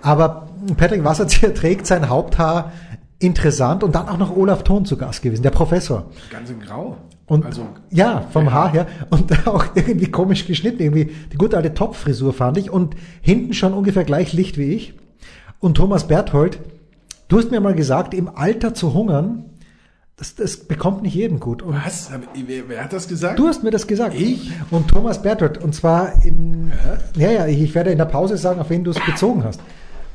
Aber 0.00 0.48
Patrick 0.76 1.04
Wasserzieher 1.04 1.54
trägt 1.54 1.86
sein 1.86 2.08
Haupthaar 2.08 2.72
interessant 3.18 3.84
und 3.84 3.94
dann 3.94 4.08
auch 4.08 4.18
noch 4.18 4.36
Olaf 4.36 4.64
Thon 4.64 4.84
zu 4.84 4.96
Gast 4.96 5.22
gewesen, 5.22 5.42
der 5.42 5.50
Professor. 5.50 6.10
Ganz 6.30 6.50
in 6.50 6.60
Grau. 6.60 6.96
Und 7.26 7.46
also, 7.46 7.66
ja, 7.90 8.26
vom 8.32 8.52
Haar 8.52 8.72
her. 8.72 8.86
Und 9.10 9.46
auch 9.46 9.66
irgendwie 9.74 10.10
komisch 10.10 10.46
geschnitten. 10.46 10.82
Irgendwie 10.82 11.14
die 11.32 11.36
gute 11.36 11.56
alte 11.56 11.72
Topfrisur 11.72 12.32
fand 12.32 12.58
ich. 12.58 12.70
Und 12.70 12.96
hinten 13.20 13.54
schon 13.54 13.74
ungefähr 13.74 14.04
gleich 14.04 14.32
Licht 14.32 14.58
wie 14.58 14.74
ich. 14.74 14.94
Und 15.60 15.76
Thomas 15.76 16.08
Berthold, 16.08 16.58
du 17.28 17.38
hast 17.38 17.50
mir 17.50 17.60
mal 17.60 17.74
gesagt, 17.74 18.14
im 18.14 18.28
Alter 18.28 18.74
zu 18.74 18.92
hungern, 18.92 19.44
das, 20.16 20.34
das 20.34 20.56
bekommt 20.56 21.02
nicht 21.02 21.14
jeden 21.14 21.40
gut. 21.40 21.62
Und 21.62 21.74
was? 21.74 22.10
Wer, 22.46 22.68
wer 22.68 22.84
hat 22.84 22.92
das 22.92 23.08
gesagt? 23.08 23.38
du 23.38 23.46
hast 23.48 23.62
mir 23.62 23.70
das 23.70 23.86
gesagt. 23.86 24.14
Ich? 24.14 24.50
Und 24.70 24.88
Thomas 24.88 25.22
Berthold. 25.22 25.58
Und 25.58 25.74
zwar 25.74 26.24
in, 26.24 26.72
ja, 27.16 27.30
ja, 27.30 27.46
ich, 27.46 27.62
ich 27.62 27.74
werde 27.74 27.90
in 27.90 27.98
der 27.98 28.04
Pause 28.04 28.36
sagen, 28.36 28.60
auf 28.60 28.68
wen 28.68 28.84
du 28.84 28.90
es 28.90 29.00
bezogen 29.06 29.44
hast. 29.44 29.60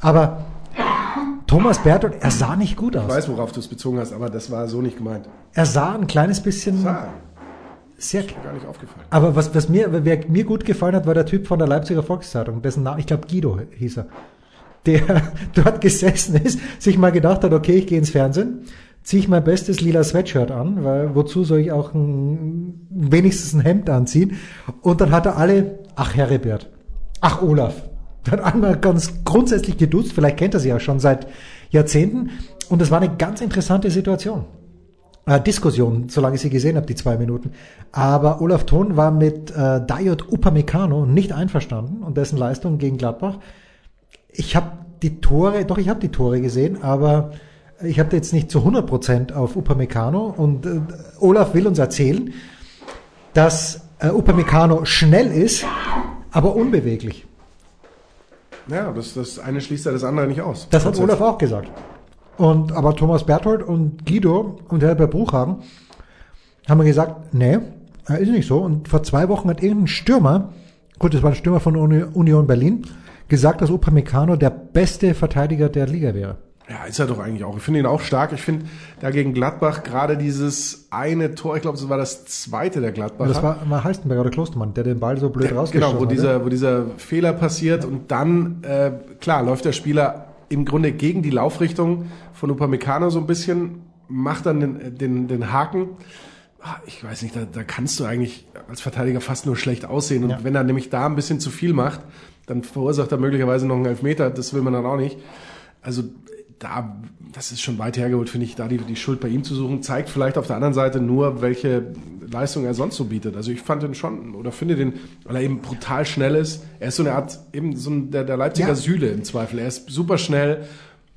Aber 0.01 0.45
Thomas 1.47 1.79
Berthold, 1.79 2.15
er 2.19 2.31
sah 2.31 2.55
nicht 2.55 2.75
gut 2.75 2.95
Ich 2.95 3.01
aus. 3.01 3.09
weiß, 3.09 3.29
worauf 3.29 3.51
du 3.51 3.59
es 3.59 3.67
bezogen 3.67 3.99
hast, 3.99 4.13
aber 4.13 4.29
das 4.29 4.51
war 4.51 4.67
so 4.67 4.81
nicht 4.81 4.97
gemeint. 4.97 5.27
Er 5.53 5.65
sah 5.65 5.93
ein 5.95 6.07
kleines 6.07 6.41
bisschen 6.41 6.85
Ah, 6.85 7.07
sehr 7.97 8.23
gar 8.43 8.53
nicht 8.53 8.65
aufgefallen. 8.67 9.05
Aber 9.09 9.35
was, 9.35 9.55
was 9.55 9.69
mir, 9.69 9.87
wer 10.03 10.19
mir 10.27 10.43
gut 10.43 10.65
gefallen 10.65 10.95
hat, 10.95 11.07
war 11.07 11.13
der 11.13 11.25
Typ 11.25 11.47
von 11.47 11.57
der 11.57 11.67
Leipziger 11.67 12.03
Volkszeitung, 12.03 12.61
dessen 12.61 12.83
Name, 12.83 12.99
ich 12.99 13.05
glaube 13.07 13.27
Guido 13.27 13.59
hieß 13.77 13.97
er, 13.97 14.05
der 14.85 15.01
dort 15.55 15.81
gesessen 15.81 16.35
ist, 16.35 16.59
sich 16.79 16.97
mal 16.97 17.11
gedacht 17.11 17.43
hat, 17.43 17.53
okay, 17.53 17.73
ich 17.77 17.87
gehe 17.87 17.97
ins 17.97 18.09
Fernsehen, 18.11 18.65
ziehe 19.03 19.21
ich 19.21 19.27
mein 19.29 19.43
bestes 19.43 19.79
lila 19.81 20.03
Sweatshirt 20.03 20.51
an, 20.51 20.83
weil 20.83 21.15
wozu 21.15 21.43
soll 21.45 21.59
ich 21.59 21.71
auch 21.71 21.93
ein, 21.93 22.87
wenigstens 22.89 23.53
ein 23.53 23.61
Hemd 23.61 23.89
anziehen? 23.89 24.37
Und 24.81 24.99
dann 25.01 25.11
hat 25.11 25.25
er 25.25 25.37
alle, 25.37 25.79
ach 25.95 26.13
Heribert, 26.13 26.69
ach 27.21 27.41
Olaf, 27.41 27.73
dann 28.29 28.39
einmal 28.39 28.77
ganz 28.77 29.23
grundsätzlich 29.23 29.77
geduzt, 29.77 30.13
vielleicht 30.13 30.37
kennt 30.37 30.53
er 30.53 30.59
sie 30.59 30.69
ja 30.69 30.79
schon 30.79 30.99
seit 30.99 31.27
Jahrzehnten. 31.69 32.31
Und 32.69 32.81
es 32.81 32.91
war 32.91 33.01
eine 33.01 33.15
ganz 33.15 33.41
interessante 33.41 33.89
Situation 33.89 34.45
äh, 35.27 35.39
Diskussion, 35.41 36.09
solange 36.09 36.35
ich 36.35 36.41
sie 36.41 36.49
gesehen 36.49 36.75
habe, 36.77 36.87
die 36.87 36.95
zwei 36.95 37.17
Minuten. 37.17 37.51
Aber 37.91 38.41
Olaf 38.41 38.65
Thon 38.65 38.97
war 38.97 39.11
mit 39.11 39.51
äh, 39.51 39.81
Dayot 39.85 40.31
Upamecano 40.31 41.05
nicht 41.05 41.33
einverstanden 41.33 42.01
und 42.01 42.17
dessen 42.17 42.37
Leistung 42.37 42.79
gegen 42.79 42.97
Gladbach. 42.97 43.37
Ich 44.29 44.55
habe 44.55 44.71
die 45.03 45.21
Tore, 45.21 45.65
doch 45.65 45.77
ich 45.77 45.89
habe 45.89 45.99
die 45.99 46.09
Tore 46.09 46.41
gesehen, 46.41 46.81
aber 46.81 47.31
ich 47.83 47.99
habe 47.99 48.15
jetzt 48.15 48.33
nicht 48.33 48.49
zu 48.49 48.59
100% 48.59 49.33
auf 49.33 49.55
Upamecano 49.55 50.33
und 50.35 50.65
äh, 50.65 50.79
Olaf 51.19 51.53
will 51.53 51.67
uns 51.67 51.77
erzählen, 51.77 52.33
dass 53.33 53.81
äh, 53.99 54.07
Upamecano 54.07 54.85
schnell 54.85 55.27
ist, 55.27 55.65
aber 56.31 56.55
unbeweglich. 56.55 57.26
Ja, 58.69 58.91
das, 58.91 59.13
das 59.13 59.39
eine 59.39 59.61
schließt 59.61 59.85
ja 59.85 59.91
das 59.91 60.03
andere 60.03 60.27
nicht 60.27 60.41
aus. 60.41 60.67
Das 60.69 60.85
hat 60.85 60.99
Olaf 60.99 61.21
auch 61.21 61.37
gesagt. 61.37 61.69
Und, 62.37 62.71
aber 62.71 62.95
Thomas 62.95 63.25
Berthold 63.25 63.63
und 63.63 64.05
Guido 64.05 64.59
und 64.67 64.83
Herbert 64.83 65.11
Bruchhagen 65.11 65.57
haben 66.67 66.77
mir 66.77 66.85
gesagt, 66.85 67.33
nee, 67.33 67.59
ist 68.07 68.29
nicht 68.29 68.47
so. 68.47 68.59
Und 68.59 68.87
vor 68.87 69.03
zwei 69.03 69.29
Wochen 69.29 69.49
hat 69.49 69.63
irgendein 69.63 69.87
Stürmer, 69.87 70.53
gut, 70.99 71.13
das 71.13 71.23
war 71.23 71.31
ein 71.31 71.35
Stürmer 71.35 71.59
von 71.59 71.75
Union 71.75 72.47
Berlin, 72.47 72.85
gesagt, 73.27 73.61
dass 73.61 73.71
Upamecano 73.71 74.35
der 74.35 74.49
beste 74.49 75.13
Verteidiger 75.13 75.69
der 75.69 75.87
Liga 75.87 76.13
wäre. 76.13 76.37
Ja, 76.69 76.83
ist 76.83 76.99
er 76.99 77.07
doch 77.07 77.19
eigentlich 77.19 77.45
auch. 77.45 77.55
Ich 77.55 77.63
finde 77.63 77.79
ihn 77.79 77.85
auch 77.85 78.01
stark. 78.01 78.33
Ich 78.33 78.41
finde 78.41 78.65
dagegen 78.99 79.33
Gladbach 79.33 79.83
gerade 79.83 80.17
dieses 80.17 80.87
eine 80.89 81.33
Tor, 81.33 81.55
ich 81.55 81.61
glaube, 81.61 81.77
das 81.77 81.87
war 81.87 81.97
das 81.97 82.25
zweite 82.25 82.81
der 82.81 82.91
Gladbacher. 82.91 83.29
Das 83.29 83.41
war, 83.41 83.69
war 83.69 83.83
Halstenberger 83.85 84.21
oder 84.21 84.31
Klostermann, 84.31 84.73
der 84.73 84.83
den 84.83 84.99
Ball 84.99 85.17
so 85.17 85.29
blöd 85.29 85.55
rausgeschossen 85.55 85.91
Genau, 85.91 86.01
wo 86.01 86.05
dieser, 86.05 86.43
wo 86.43 86.49
dieser 86.49 86.87
Fehler 86.97 87.31
passiert 87.31 87.85
und 87.85 88.11
dann, 88.11 88.63
äh, 88.63 88.91
klar, 89.21 89.43
läuft 89.43 89.63
der 89.63 89.71
Spieler 89.71 90.25
im 90.49 90.65
Grunde 90.65 90.91
gegen 90.91 91.21
die 91.21 91.29
Laufrichtung 91.29 92.07
von 92.33 92.51
Upamecano 92.51 93.09
so 93.09 93.19
ein 93.19 93.27
bisschen, 93.27 93.83
macht 94.09 94.45
dann 94.45 94.59
den, 94.59 94.97
den, 94.97 95.27
den 95.29 95.53
Haken. 95.53 95.89
Ah, 96.61 96.75
ich 96.85 97.01
weiß 97.01 97.21
nicht, 97.21 97.35
da, 97.35 97.41
da 97.49 97.63
kannst 97.63 97.97
du 97.99 98.03
eigentlich 98.03 98.45
als 98.69 98.81
Verteidiger 98.81 99.21
fast 99.21 99.45
nur 99.45 99.55
schlecht 99.55 99.85
aussehen. 99.85 100.25
Und 100.25 100.31
ja. 100.31 100.39
wenn 100.43 100.55
er 100.55 100.63
nämlich 100.63 100.89
da 100.89 101.05
ein 101.05 101.15
bisschen 101.15 101.39
zu 101.39 101.49
viel 101.49 101.71
macht, 101.71 102.01
dann 102.45 102.63
verursacht 102.63 103.11
er 103.11 103.17
möglicherweise 103.17 103.67
noch 103.67 103.75
einen 103.75 103.85
Elfmeter. 103.85 104.29
Das 104.29 104.53
will 104.53 104.61
man 104.61 104.73
dann 104.73 104.85
auch 104.85 104.97
nicht. 104.97 105.17
Also 105.81 106.03
da, 106.59 106.97
das 107.33 107.51
ist 107.51 107.61
schon 107.61 107.77
weit 107.77 107.97
hergeholt, 107.97 108.29
finde 108.29 108.45
ich, 108.45 108.55
da 108.55 108.67
die, 108.67 108.77
die 108.77 108.95
Schuld 108.95 109.19
bei 109.19 109.27
ihm 109.27 109.43
zu 109.43 109.53
suchen, 109.55 109.83
zeigt 109.83 110.09
vielleicht 110.09 110.37
auf 110.37 110.47
der 110.47 110.55
anderen 110.55 110.73
Seite 110.73 110.99
nur, 110.99 111.41
welche 111.41 111.93
Leistung 112.31 112.65
er 112.65 112.73
sonst 112.73 112.95
so 112.95 113.05
bietet. 113.05 113.35
Also 113.35 113.51
ich 113.51 113.61
fand 113.61 113.83
ihn 113.83 113.95
schon, 113.95 114.35
oder 114.35 114.51
finde 114.51 114.75
den, 114.75 114.93
weil 115.23 115.37
er 115.37 115.41
eben 115.43 115.59
brutal 115.59 116.05
schnell 116.05 116.35
ist. 116.35 116.63
Er 116.79 116.89
ist 116.89 116.95
so 116.95 117.03
eine 117.03 117.13
Art, 117.13 117.39
eben 117.53 117.75
so 117.75 117.91
ein, 117.91 118.11
der, 118.11 118.23
der 118.23 118.37
Leipziger 118.37 118.69
ja. 118.69 118.75
Süle 118.75 119.09
im 119.09 119.23
Zweifel. 119.23 119.59
Er 119.59 119.67
ist 119.67 119.89
super 119.89 120.17
schnell, 120.17 120.65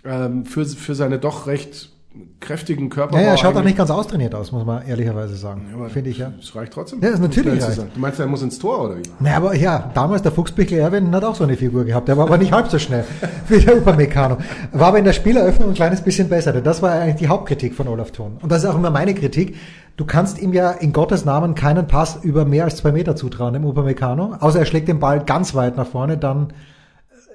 ähm, 0.05 0.45
für, 0.45 0.65
für 0.67 0.95
seine 0.95 1.19
doch 1.19 1.47
recht 1.47 1.91
kräftigen 2.41 2.91
Körper. 2.91 3.17
Ja, 3.17 3.23
ja, 3.23 3.29
er 3.31 3.37
schaut 3.37 3.57
auch 3.57 3.63
nicht 3.63 3.77
ganz 3.77 3.91
austrainiert 3.91 4.35
aus, 4.35 4.51
muss 4.51 4.65
man 4.65 4.85
ehrlicherweise 4.85 5.37
sagen. 5.37 5.67
Ja, 5.79 5.89
Finde 5.89 6.11
ich 6.11 6.19
ja. 6.19 6.33
Das 6.37 6.55
reicht 6.57 6.73
trotzdem. 6.73 7.01
Ja, 7.01 7.11
das 7.11 7.21
ist 7.21 7.23
natürlich 7.23 7.63
reicht. 7.63 7.79
Du 7.79 8.01
meinst, 8.01 8.19
er 8.19 8.27
muss 8.27 8.43
ins 8.43 8.59
Tor 8.59 8.85
oder 8.85 8.97
wie? 8.97 9.03
Naja, 9.21 9.37
aber 9.37 9.55
ja, 9.55 9.91
damals 9.95 10.23
der 10.23 10.33
Fuchsbichler 10.33 10.79
Erwin 10.79 11.15
hat 11.15 11.23
auch 11.23 11.37
so 11.37 11.45
eine 11.45 11.57
Figur 11.57 11.85
gehabt. 11.85 12.09
Der 12.09 12.17
war 12.17 12.27
aber 12.27 12.39
nicht 12.39 12.51
halb 12.51 12.69
so 12.69 12.81
schnell 12.81 13.05
wie 13.49 13.61
der 13.61 13.77
Upamecano. 13.77 14.39
War 14.73 14.89
aber 14.89 14.99
in 14.99 15.05
der 15.05 15.13
Spieleröffnung 15.13 15.69
ein 15.69 15.75
kleines 15.75 16.01
bisschen 16.01 16.29
besser. 16.29 16.53
Das 16.53 16.83
war 16.83 16.93
eigentlich 16.93 17.17
die 17.17 17.29
Hauptkritik 17.29 17.75
von 17.75 17.87
Olaf 17.87 18.11
Thon. 18.11 18.39
Und 18.43 18.51
das 18.51 18.65
ist 18.65 18.69
auch 18.69 18.77
immer 18.77 18.91
meine 18.91 19.15
Kritik. 19.15 19.57
Du 19.97 20.05
kannst 20.05 20.41
ihm 20.41 20.53
ja 20.53 20.73
in 20.73 20.93
Gottes 20.93 21.25
Namen 21.25 21.55
keinen 21.55 21.87
Pass 21.87 22.19
über 22.23 22.45
mehr 22.45 22.65
als 22.65 22.77
zwei 22.77 22.91
Meter 22.91 23.15
zutrauen, 23.15 23.53
dem 23.53 23.65
Upamecano. 23.65 24.35
Außer 24.41 24.59
er 24.59 24.65
schlägt 24.65 24.89
den 24.89 24.99
Ball 24.99 25.25
ganz 25.25 25.55
weit 25.55 25.77
nach 25.77 25.87
vorne, 25.87 26.17
dann 26.19 26.53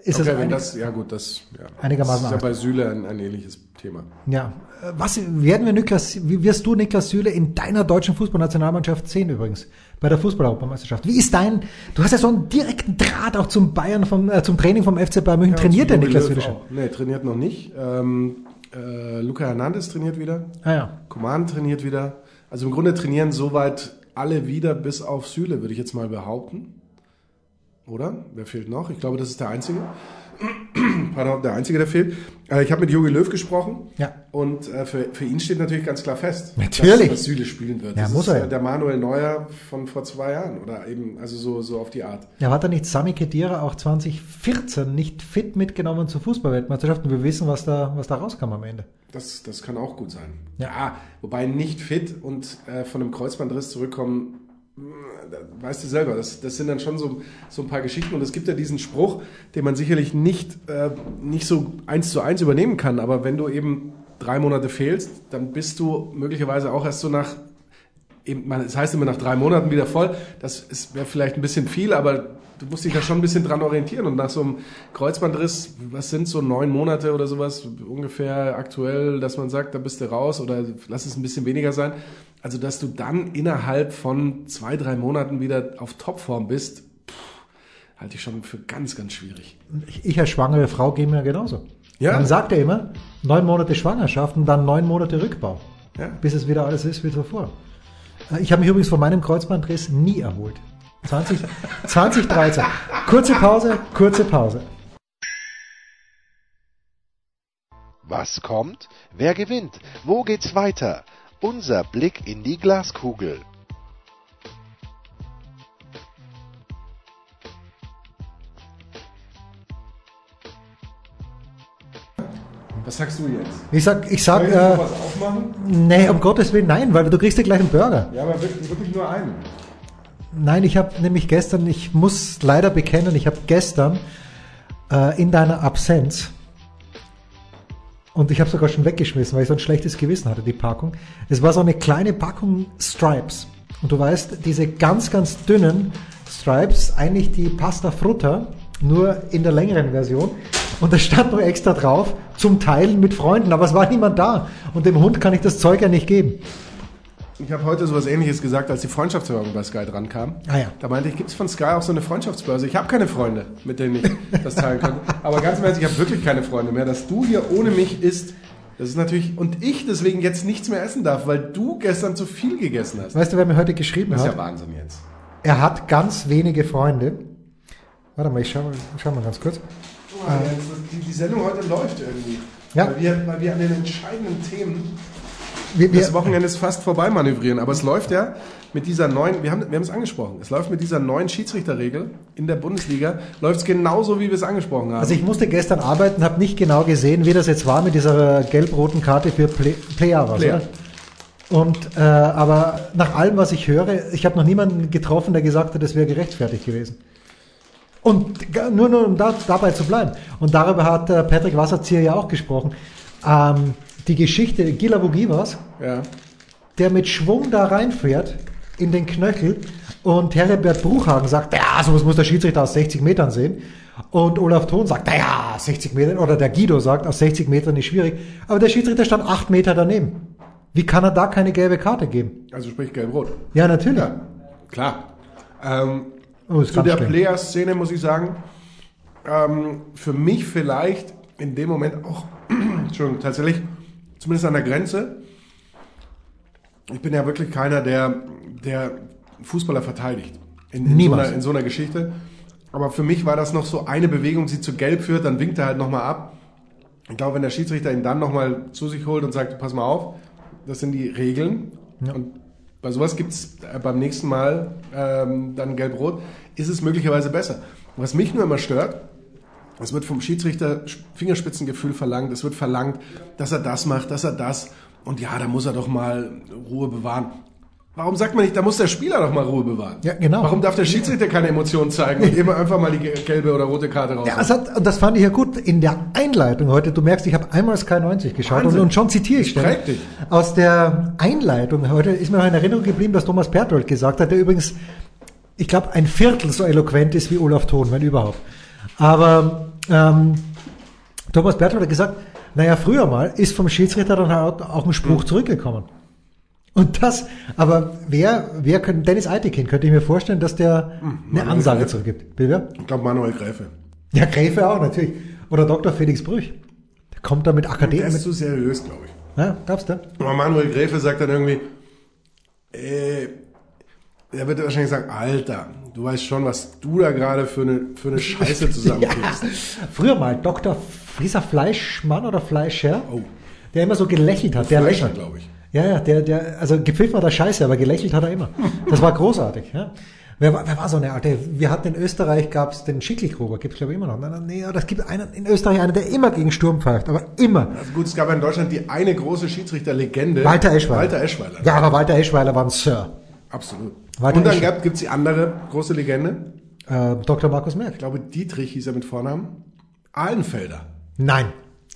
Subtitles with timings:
[0.05, 1.65] ist okay, es wenn das, ja gut, das, ja.
[1.81, 4.03] einigermaßen das ist ja bei Süle ein, ein ähnliches Thema.
[4.27, 4.53] Ja,
[4.95, 9.67] was werden wir Niklas, wie wirst du Niklas Süle in deiner deutschen Fußballnationalmannschaft sehen übrigens
[9.99, 11.07] bei der Fußball-Europameisterschaft?
[11.07, 11.61] Wie ist dein,
[11.95, 14.97] du hast ja so einen direkten Draht auch zum Bayern vom äh, zum Training vom
[14.97, 15.57] FC Bayern München.
[15.57, 16.57] Ja, trainiert der Niklas Süle schon?
[16.69, 17.71] Nee, trainiert noch nicht.
[17.75, 18.45] Ähm,
[18.75, 20.45] äh, Luca Hernandez trainiert wieder.
[20.63, 21.01] Ah ja.
[21.09, 22.17] Coman trainiert wieder.
[22.51, 26.75] Also im Grunde trainieren soweit alle wieder bis auf Süle, würde ich jetzt mal behaupten.
[27.87, 28.25] Oder?
[28.33, 28.89] Wer fehlt noch?
[28.89, 29.81] Ich glaube, das ist der Einzige.
[31.15, 32.15] Pardon, der Einzige, der fehlt.
[32.49, 33.89] Äh, ich habe mit Jogi Löw gesprochen.
[33.97, 34.13] Ja.
[34.31, 37.09] Und äh, für, für ihn steht natürlich ganz klar fest, natürlich.
[37.09, 37.95] dass, dass Süle spielen wird.
[37.95, 38.47] Ja, das muss ist er.
[38.47, 40.61] der Manuel Neuer von vor zwei Jahren.
[40.61, 42.27] Oder eben, also so, so auf die Art.
[42.39, 47.05] Ja, hat er nicht Sami Khedira auch 2014 nicht fit mitgenommen zur Fußballweltmeisterschaft?
[47.05, 48.83] Und wir wissen, was da, was da rauskam am Ende.
[49.11, 50.33] Das, das kann auch gut sein.
[50.57, 54.44] Ja, ja wobei nicht fit und äh, von einem Kreuzbandriss zurückkommen
[55.61, 58.13] weißt du selber, das, das sind dann schon so, so ein paar Geschichten.
[58.13, 59.21] Und es gibt ja diesen Spruch,
[59.55, 60.89] den man sicherlich nicht, äh,
[61.21, 62.99] nicht so eins zu eins übernehmen kann.
[62.99, 67.35] Aber wenn du eben drei Monate fehlst, dann bist du möglicherweise auch erst so nach,
[68.25, 70.15] eben, man, das heißt immer nach drei Monaten wieder voll.
[70.39, 73.61] Das wäre vielleicht ein bisschen viel, aber du musst dich da schon ein bisschen dran
[73.61, 74.05] orientieren.
[74.05, 74.57] Und nach so einem
[74.93, 80.01] Kreuzbandriss, was sind so neun Monate oder sowas ungefähr aktuell, dass man sagt, da bist
[80.01, 81.93] du raus oder lass es ein bisschen weniger sein.
[82.45, 87.15] Also, dass du dann innerhalb von zwei, drei Monaten wieder auf Topform bist, pff,
[87.97, 89.57] halte ich schon für ganz, ganz schwierig.
[90.03, 91.65] Ich als schwangere Frau gehe mir genauso.
[91.97, 92.11] Ja.
[92.11, 92.91] Dann sagt er immer,
[93.23, 95.59] neun Monate Schwangerschaft und dann neun Monate Rückbau.
[95.97, 96.09] Ja.
[96.21, 97.49] Bis es wieder alles ist wie zuvor.
[98.31, 100.57] Äh, ich habe mich übrigens von meinem Kreuzbandriss nie erholt.
[101.07, 101.39] 20,
[101.87, 102.63] 2013.
[103.07, 104.61] Kurze Pause, kurze Pause.
[108.03, 108.87] Was kommt?
[109.17, 109.79] Wer gewinnt?
[110.03, 111.03] Wo geht's weiter?
[111.45, 113.37] Unser Blick in die Glaskugel.
[122.83, 123.51] Was sagst du jetzt?
[123.71, 125.53] Ich sag, ich sag, Soll ich äh, was aufmachen?
[125.67, 128.09] nee, um Gottes Willen, nein, weil du kriegst ja gleich einen Burger.
[128.11, 129.35] Ja, aber wirklich, wirklich nur einen.
[130.31, 133.99] Nein, ich habe nämlich gestern, ich muss leider bekennen, ich habe gestern
[134.91, 136.31] äh, in deiner Absenz
[138.15, 140.93] und ich habe sogar schon weggeschmissen, weil ich so ein schlechtes Gewissen hatte, die Packung.
[141.29, 143.47] Es war so eine kleine Packung Stripes.
[143.81, 145.91] Und du weißt, diese ganz, ganz dünnen
[146.27, 148.47] Stripes, eigentlich die Pasta Frutta,
[148.81, 150.31] nur in der längeren Version.
[150.79, 154.47] Und da stand nur extra drauf, zum Teilen mit Freunden, aber es war niemand da.
[154.73, 156.39] Und dem Hund kann ich das Zeug ja nicht geben.
[157.37, 160.35] Ich habe heute sowas ähnliches gesagt, als die Freundschaftswerbung bei Sky dran kam.
[160.47, 160.67] Ah ja.
[160.79, 162.65] Da meinte ich, gibt es von Sky auch so eine Freundschaftsbörse?
[162.65, 165.01] Ich habe keine Freunde, mit denen ich das teilen könnte.
[165.21, 166.85] Aber ganz im Ernst, ich habe wirklich keine Freunde mehr.
[166.85, 168.33] Dass du hier ohne mich isst,
[168.77, 172.25] das ist natürlich, und ich deswegen jetzt nichts mehr essen darf, weil du gestern zu
[172.25, 173.15] viel gegessen hast.
[173.15, 174.29] Weißt du, wer mir heute geschrieben das hat?
[174.29, 174.99] ist ja Wahnsinn jetzt.
[175.43, 177.19] Er hat ganz wenige Freunde.
[178.15, 179.59] Warte mal, ich schau, schau mal ganz kurz.
[180.13, 180.37] Oh, äh,
[180.89, 182.39] die, die Sendung heute läuft irgendwie.
[182.73, 182.87] Ja.
[182.87, 184.97] Weil, wir, weil wir an den entscheidenden Themen
[185.75, 187.59] Wir, wir, das Wochenende ist fast vorbei manövrieren.
[187.59, 188.35] Aber es läuft ja
[188.73, 192.09] mit dieser neuen, wir haben, wir haben es angesprochen, es läuft mit dieser neuen Schiedsrichterregel
[192.35, 194.99] in der Bundesliga, läuft es genauso, wie wir es angesprochen haben.
[194.99, 198.43] also ich musste gestern arbeiten, habe nicht genau gesehen, wie das jetzt war mit dieser
[198.43, 200.27] gelb-roten Karte für Play, Player.
[200.27, 200.55] was, Player.
[200.55, 200.67] oder?
[201.49, 205.73] Und äh, aber nach allem, was ich höre, ich habe noch niemanden getroffen, der gesagt
[205.75, 206.97] hat, das wäre gerechtfertigt gewesen.
[208.01, 210.11] Und nur, nur um da, dabei zu bleiben.
[210.39, 212.73] Und darüber hat äh, Patrick Wasserzieher ja auch gesprochen.
[213.25, 213.73] Ähm,
[214.07, 216.01] die Geschichte, Gilavogi war's, Ja.
[216.77, 218.35] der mit Schwung da reinfährt
[218.77, 219.61] in den Knöchel
[220.03, 223.61] und Herbert Bruchhagen sagt, ja, sowas muss der Schiedsrichter aus 60 Metern sehen.
[224.11, 227.85] Und Olaf Thon sagt, naja, 60 Meter, oder der Guido sagt, aus 60 Metern ist
[227.85, 228.15] schwierig.
[228.47, 230.35] Aber der Schiedsrichter stand 8 Meter daneben.
[230.73, 232.47] Wie kann er da keine gelbe Karte geben?
[232.51, 233.31] Also sprich gelb-rot.
[233.53, 233.99] Ja, natürlich.
[233.99, 234.19] Ja,
[234.69, 235.13] klar.
[235.63, 236.07] Ähm,
[236.49, 236.97] Oh, zu der.
[236.97, 238.35] Player-Szene muss ich sagen,
[239.27, 243.61] ähm, für mich vielleicht in dem Moment auch, Entschuldigung, tatsächlich,
[244.25, 245.17] zumindest an der Grenze.
[246.91, 248.23] Ich bin ja wirklich keiner, der,
[248.63, 248.91] der
[249.43, 250.39] Fußballer verteidigt.
[250.71, 252.11] In, in, so einer, in so einer Geschichte.
[252.71, 255.59] Aber für mich war das noch so eine Bewegung, die zu gelb führt, dann winkt
[255.59, 256.33] er halt nochmal ab.
[257.07, 259.83] Ich glaube, wenn der Schiedsrichter ihn dann nochmal zu sich holt und sagt, pass mal
[259.83, 260.15] auf,
[260.65, 261.71] das sind die Regeln.
[262.01, 262.39] Und
[262.81, 266.19] bei sowas gibt's äh, beim nächsten Mal ähm, dann gelb-rot,
[266.55, 267.61] ist es möglicherweise besser.
[267.95, 269.01] Was mich nur immer stört,
[269.79, 270.81] es wird vom Schiedsrichter
[271.15, 272.99] Fingerspitzengefühl verlangt, es wird verlangt,
[273.37, 274.69] dass er das macht, dass er das.
[275.03, 277.31] Und ja, da muss er doch mal Ruhe bewahren.
[277.97, 279.97] Warum sagt man nicht, da muss der Spieler doch mal Ruhe bewahren?
[280.03, 280.43] Ja, genau.
[280.43, 283.87] Warum darf der Schiedsrichter keine Emotionen zeigen und immer einfach mal die gelbe oder rote
[283.87, 284.27] Karte raus?
[284.27, 286.91] Ja, es hat, und das fand ich ja gut in der Einleitung heute.
[286.91, 289.99] Du merkst, ich habe einmal Sky 90 geschaut und, und schon zitiere ich dich.
[290.29, 294.29] Aus der Einleitung heute ist mir noch in Erinnerung geblieben, dass Thomas Berthold gesagt hat,
[294.29, 294.73] der übrigens,
[295.55, 298.39] ich glaube, ein Viertel so eloquent ist wie Olaf Thon, wenn überhaupt.
[298.97, 300.35] Aber ähm,
[301.33, 302.15] Thomas Berthold hat gesagt,
[302.55, 305.27] naja, früher mal ist vom Schiedsrichter dann halt auch ein Spruch Mhm.
[305.27, 305.83] zurückgekommen.
[306.73, 307.25] Und das,
[307.57, 311.37] aber wer, wer könnte, Dennis Eitekin könnte ich mir vorstellen, dass der Mhm.
[311.39, 312.35] eine Ansage zurückgibt.
[312.35, 312.69] Bitte?
[312.73, 313.67] Ich glaube, Manuel Gräfe.
[314.13, 315.13] Ja, Gräfe auch natürlich.
[315.49, 315.91] Oder Dr.
[315.93, 316.53] Felix Brüch.
[317.13, 318.03] Der kommt da mit Der Akademie.
[318.03, 319.11] ist Mit, zu seriös, glaube ich.
[319.41, 319.99] ja, gab's da?
[320.19, 321.59] Aber Manuel Gräfe sagt dann irgendwie,
[322.73, 323.27] äh,
[324.37, 328.09] er wird wahrscheinlich sagen, Alter, du weißt schon, was du da gerade für eine, für
[328.09, 329.43] eine Scheiße zusammenkriegst.
[329.91, 330.75] Früher mal Dr.
[331.15, 333.21] Frieser Fleischmann oder Fleischer, Oh.
[333.73, 334.69] der immer so gelächelt hat.
[334.69, 335.13] Der Fleischer, lächelt.
[335.23, 335.49] glaube ich.
[335.71, 338.49] Ja, ja, der, der, also gepfiffen hat er scheiße, aber gelächelt hat er immer.
[338.89, 339.91] Das war großartig, ja.
[340.37, 341.37] Wer war, wer war so eine alte?
[341.53, 344.19] Wir hatten in Österreich gab's den Schickelgruber, gibt's glaube ich immer noch.
[344.19, 347.23] Nein, nein, Nee, das gibt einen in Österreich einen, der immer gegen Sturm pfeift, aber
[347.37, 347.69] immer.
[347.77, 350.43] Also gut, es gab in Deutschland die eine große Schiedsrichterlegende.
[350.43, 350.99] Walter Eschweiler.
[351.03, 351.59] Walter Eschweiler.
[351.63, 353.13] Ja, aber Walter Eschweiler war ein Sir.
[353.49, 353.93] Absolut.
[354.19, 356.53] Walter Und dann Esch- gibt es die andere große Legende.
[356.87, 357.49] Äh, Dr.
[357.49, 357.93] Markus Merck.
[357.93, 359.63] Ich glaube, Dietrich hieß er mit Vornamen.
[360.13, 360.85] Ahlenfelder.
[361.17, 361.47] Nein.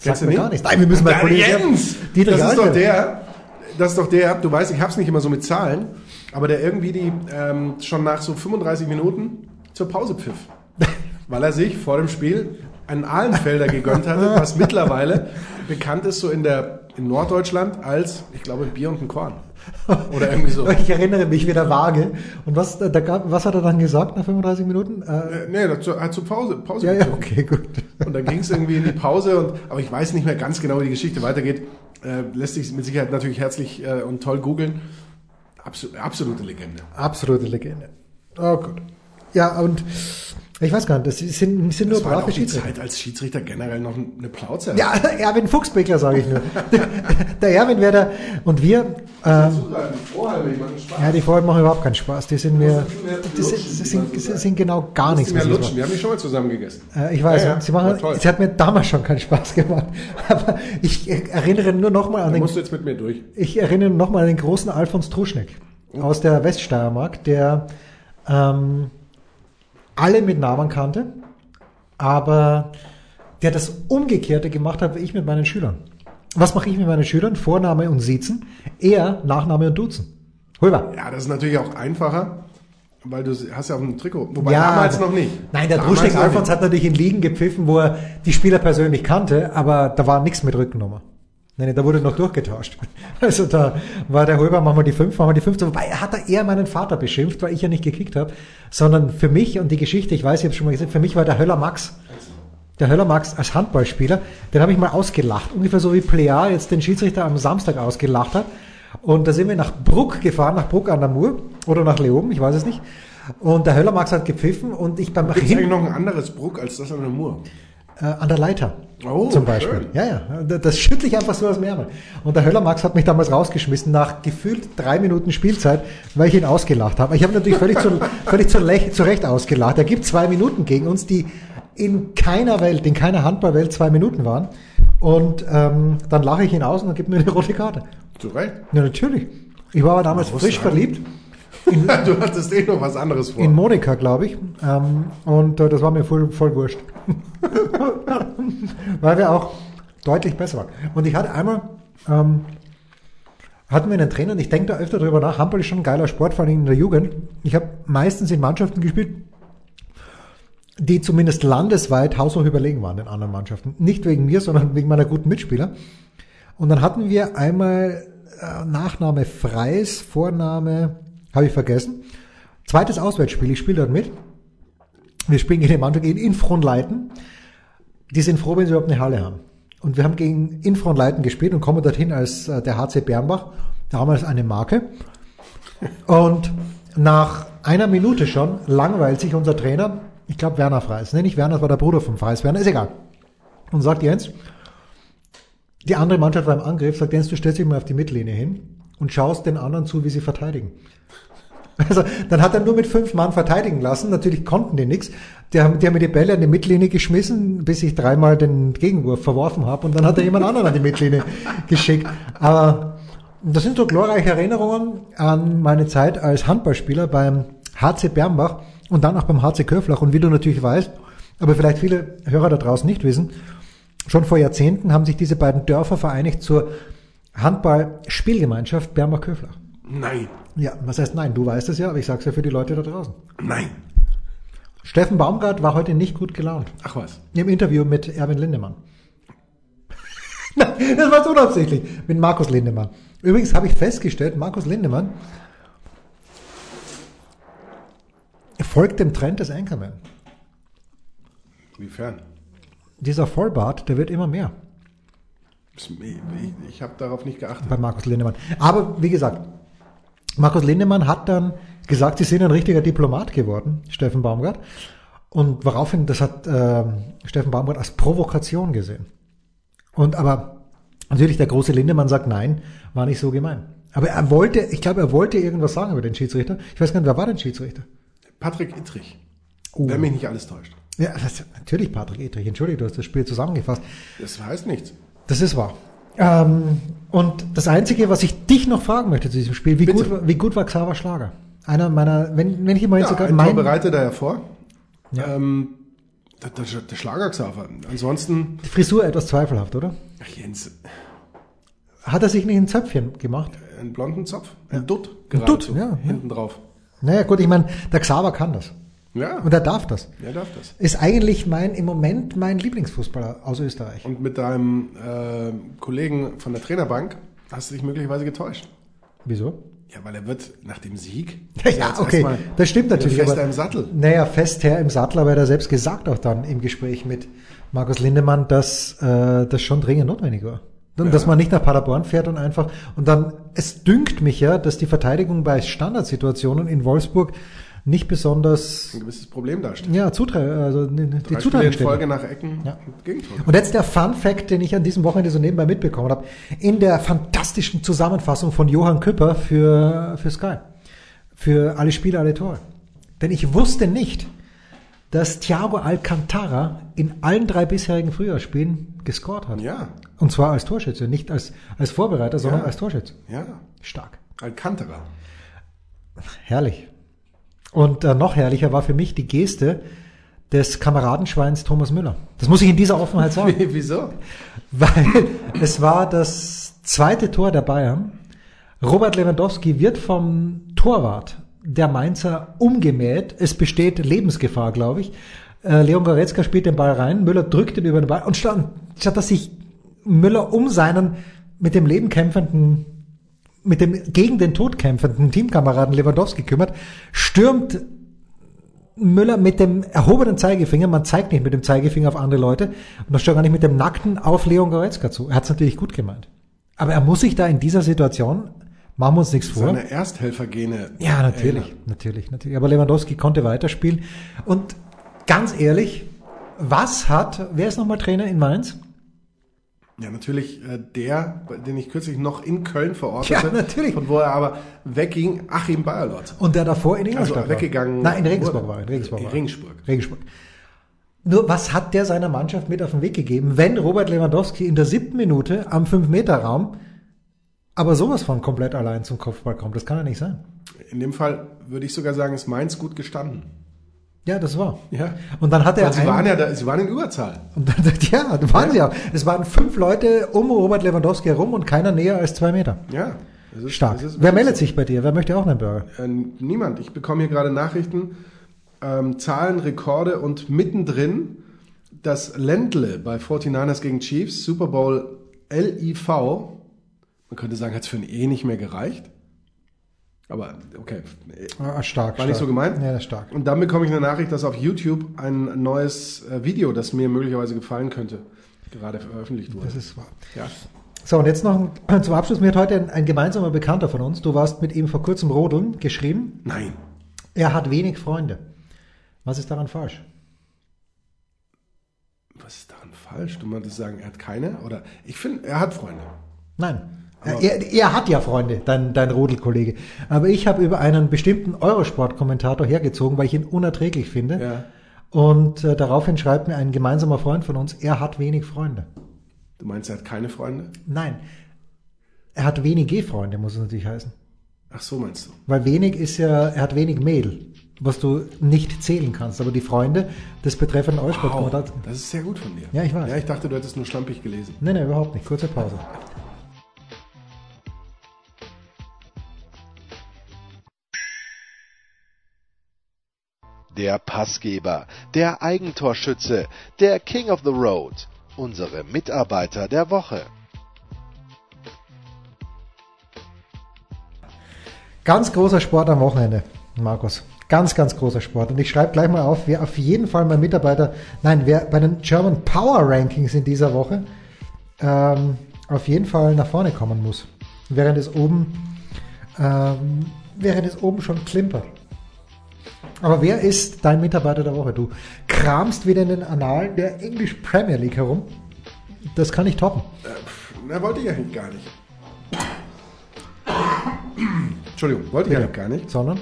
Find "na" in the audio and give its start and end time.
570.67-570.81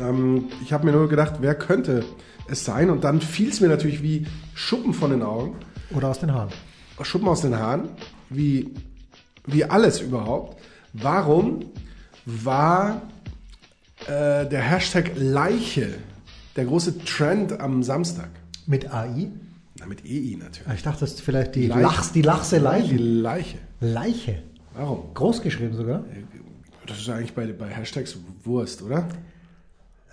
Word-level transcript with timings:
Ähm, 0.00 0.46
ich 0.62 0.72
habe 0.72 0.86
mir 0.86 0.92
nur 0.92 1.08
gedacht, 1.08 1.34
wer 1.40 1.54
könnte 1.54 2.04
es 2.48 2.64
sein? 2.64 2.90
Und 2.90 3.04
dann 3.04 3.20
fiel 3.20 3.50
es 3.50 3.60
mir 3.60 3.68
natürlich 3.68 4.02
wie 4.02 4.26
Schuppen 4.54 4.94
von 4.94 5.10
den 5.10 5.22
Augen, 5.22 5.56
Oder 5.94 6.08
aus 6.08 6.18
den 6.18 6.32
Haaren. 6.32 6.50
Schuppen 7.02 7.28
aus 7.28 7.42
den 7.42 7.58
Haaren, 7.58 7.90
wie, 8.30 8.74
wie 9.46 9.64
alles 9.64 10.00
überhaupt. 10.00 10.60
Warum 10.94 11.60
war 12.24 13.02
äh, 14.06 14.46
der 14.48 14.60
Hashtag 14.60 15.12
Leiche 15.16 15.88
der 16.56 16.64
große 16.64 16.98
Trend 17.04 17.60
am 17.60 17.82
Samstag? 17.82 18.28
Mit 18.66 18.92
AI? 18.92 19.28
Na, 19.78 19.86
mit 19.86 20.04
EI 20.04 20.36
natürlich. 20.38 20.68
Ah, 20.68 20.74
Ich 20.74 20.82
dachte, 20.82 21.00
das 21.00 21.10
ist 21.14 21.20
vielleicht 21.22 21.54
die, 21.54 21.66
Leiche. 21.66 21.82
Lachs, 21.82 22.12
die 22.12 22.22
Lachse 22.22 22.56
Die 22.58 22.62
Leiche. 22.62 22.96
Leiche. 22.96 23.58
Leiche. 23.80 24.42
Warum? 24.74 25.12
Groß 25.14 25.42
geschrieben 25.42 25.74
sogar. 25.74 26.04
Das 26.86 26.98
ist 26.98 27.08
eigentlich 27.08 27.34
bei, 27.34 27.46
bei 27.46 27.68
Hashtags 27.68 28.16
Wurst, 28.44 28.82
oder? 28.82 29.06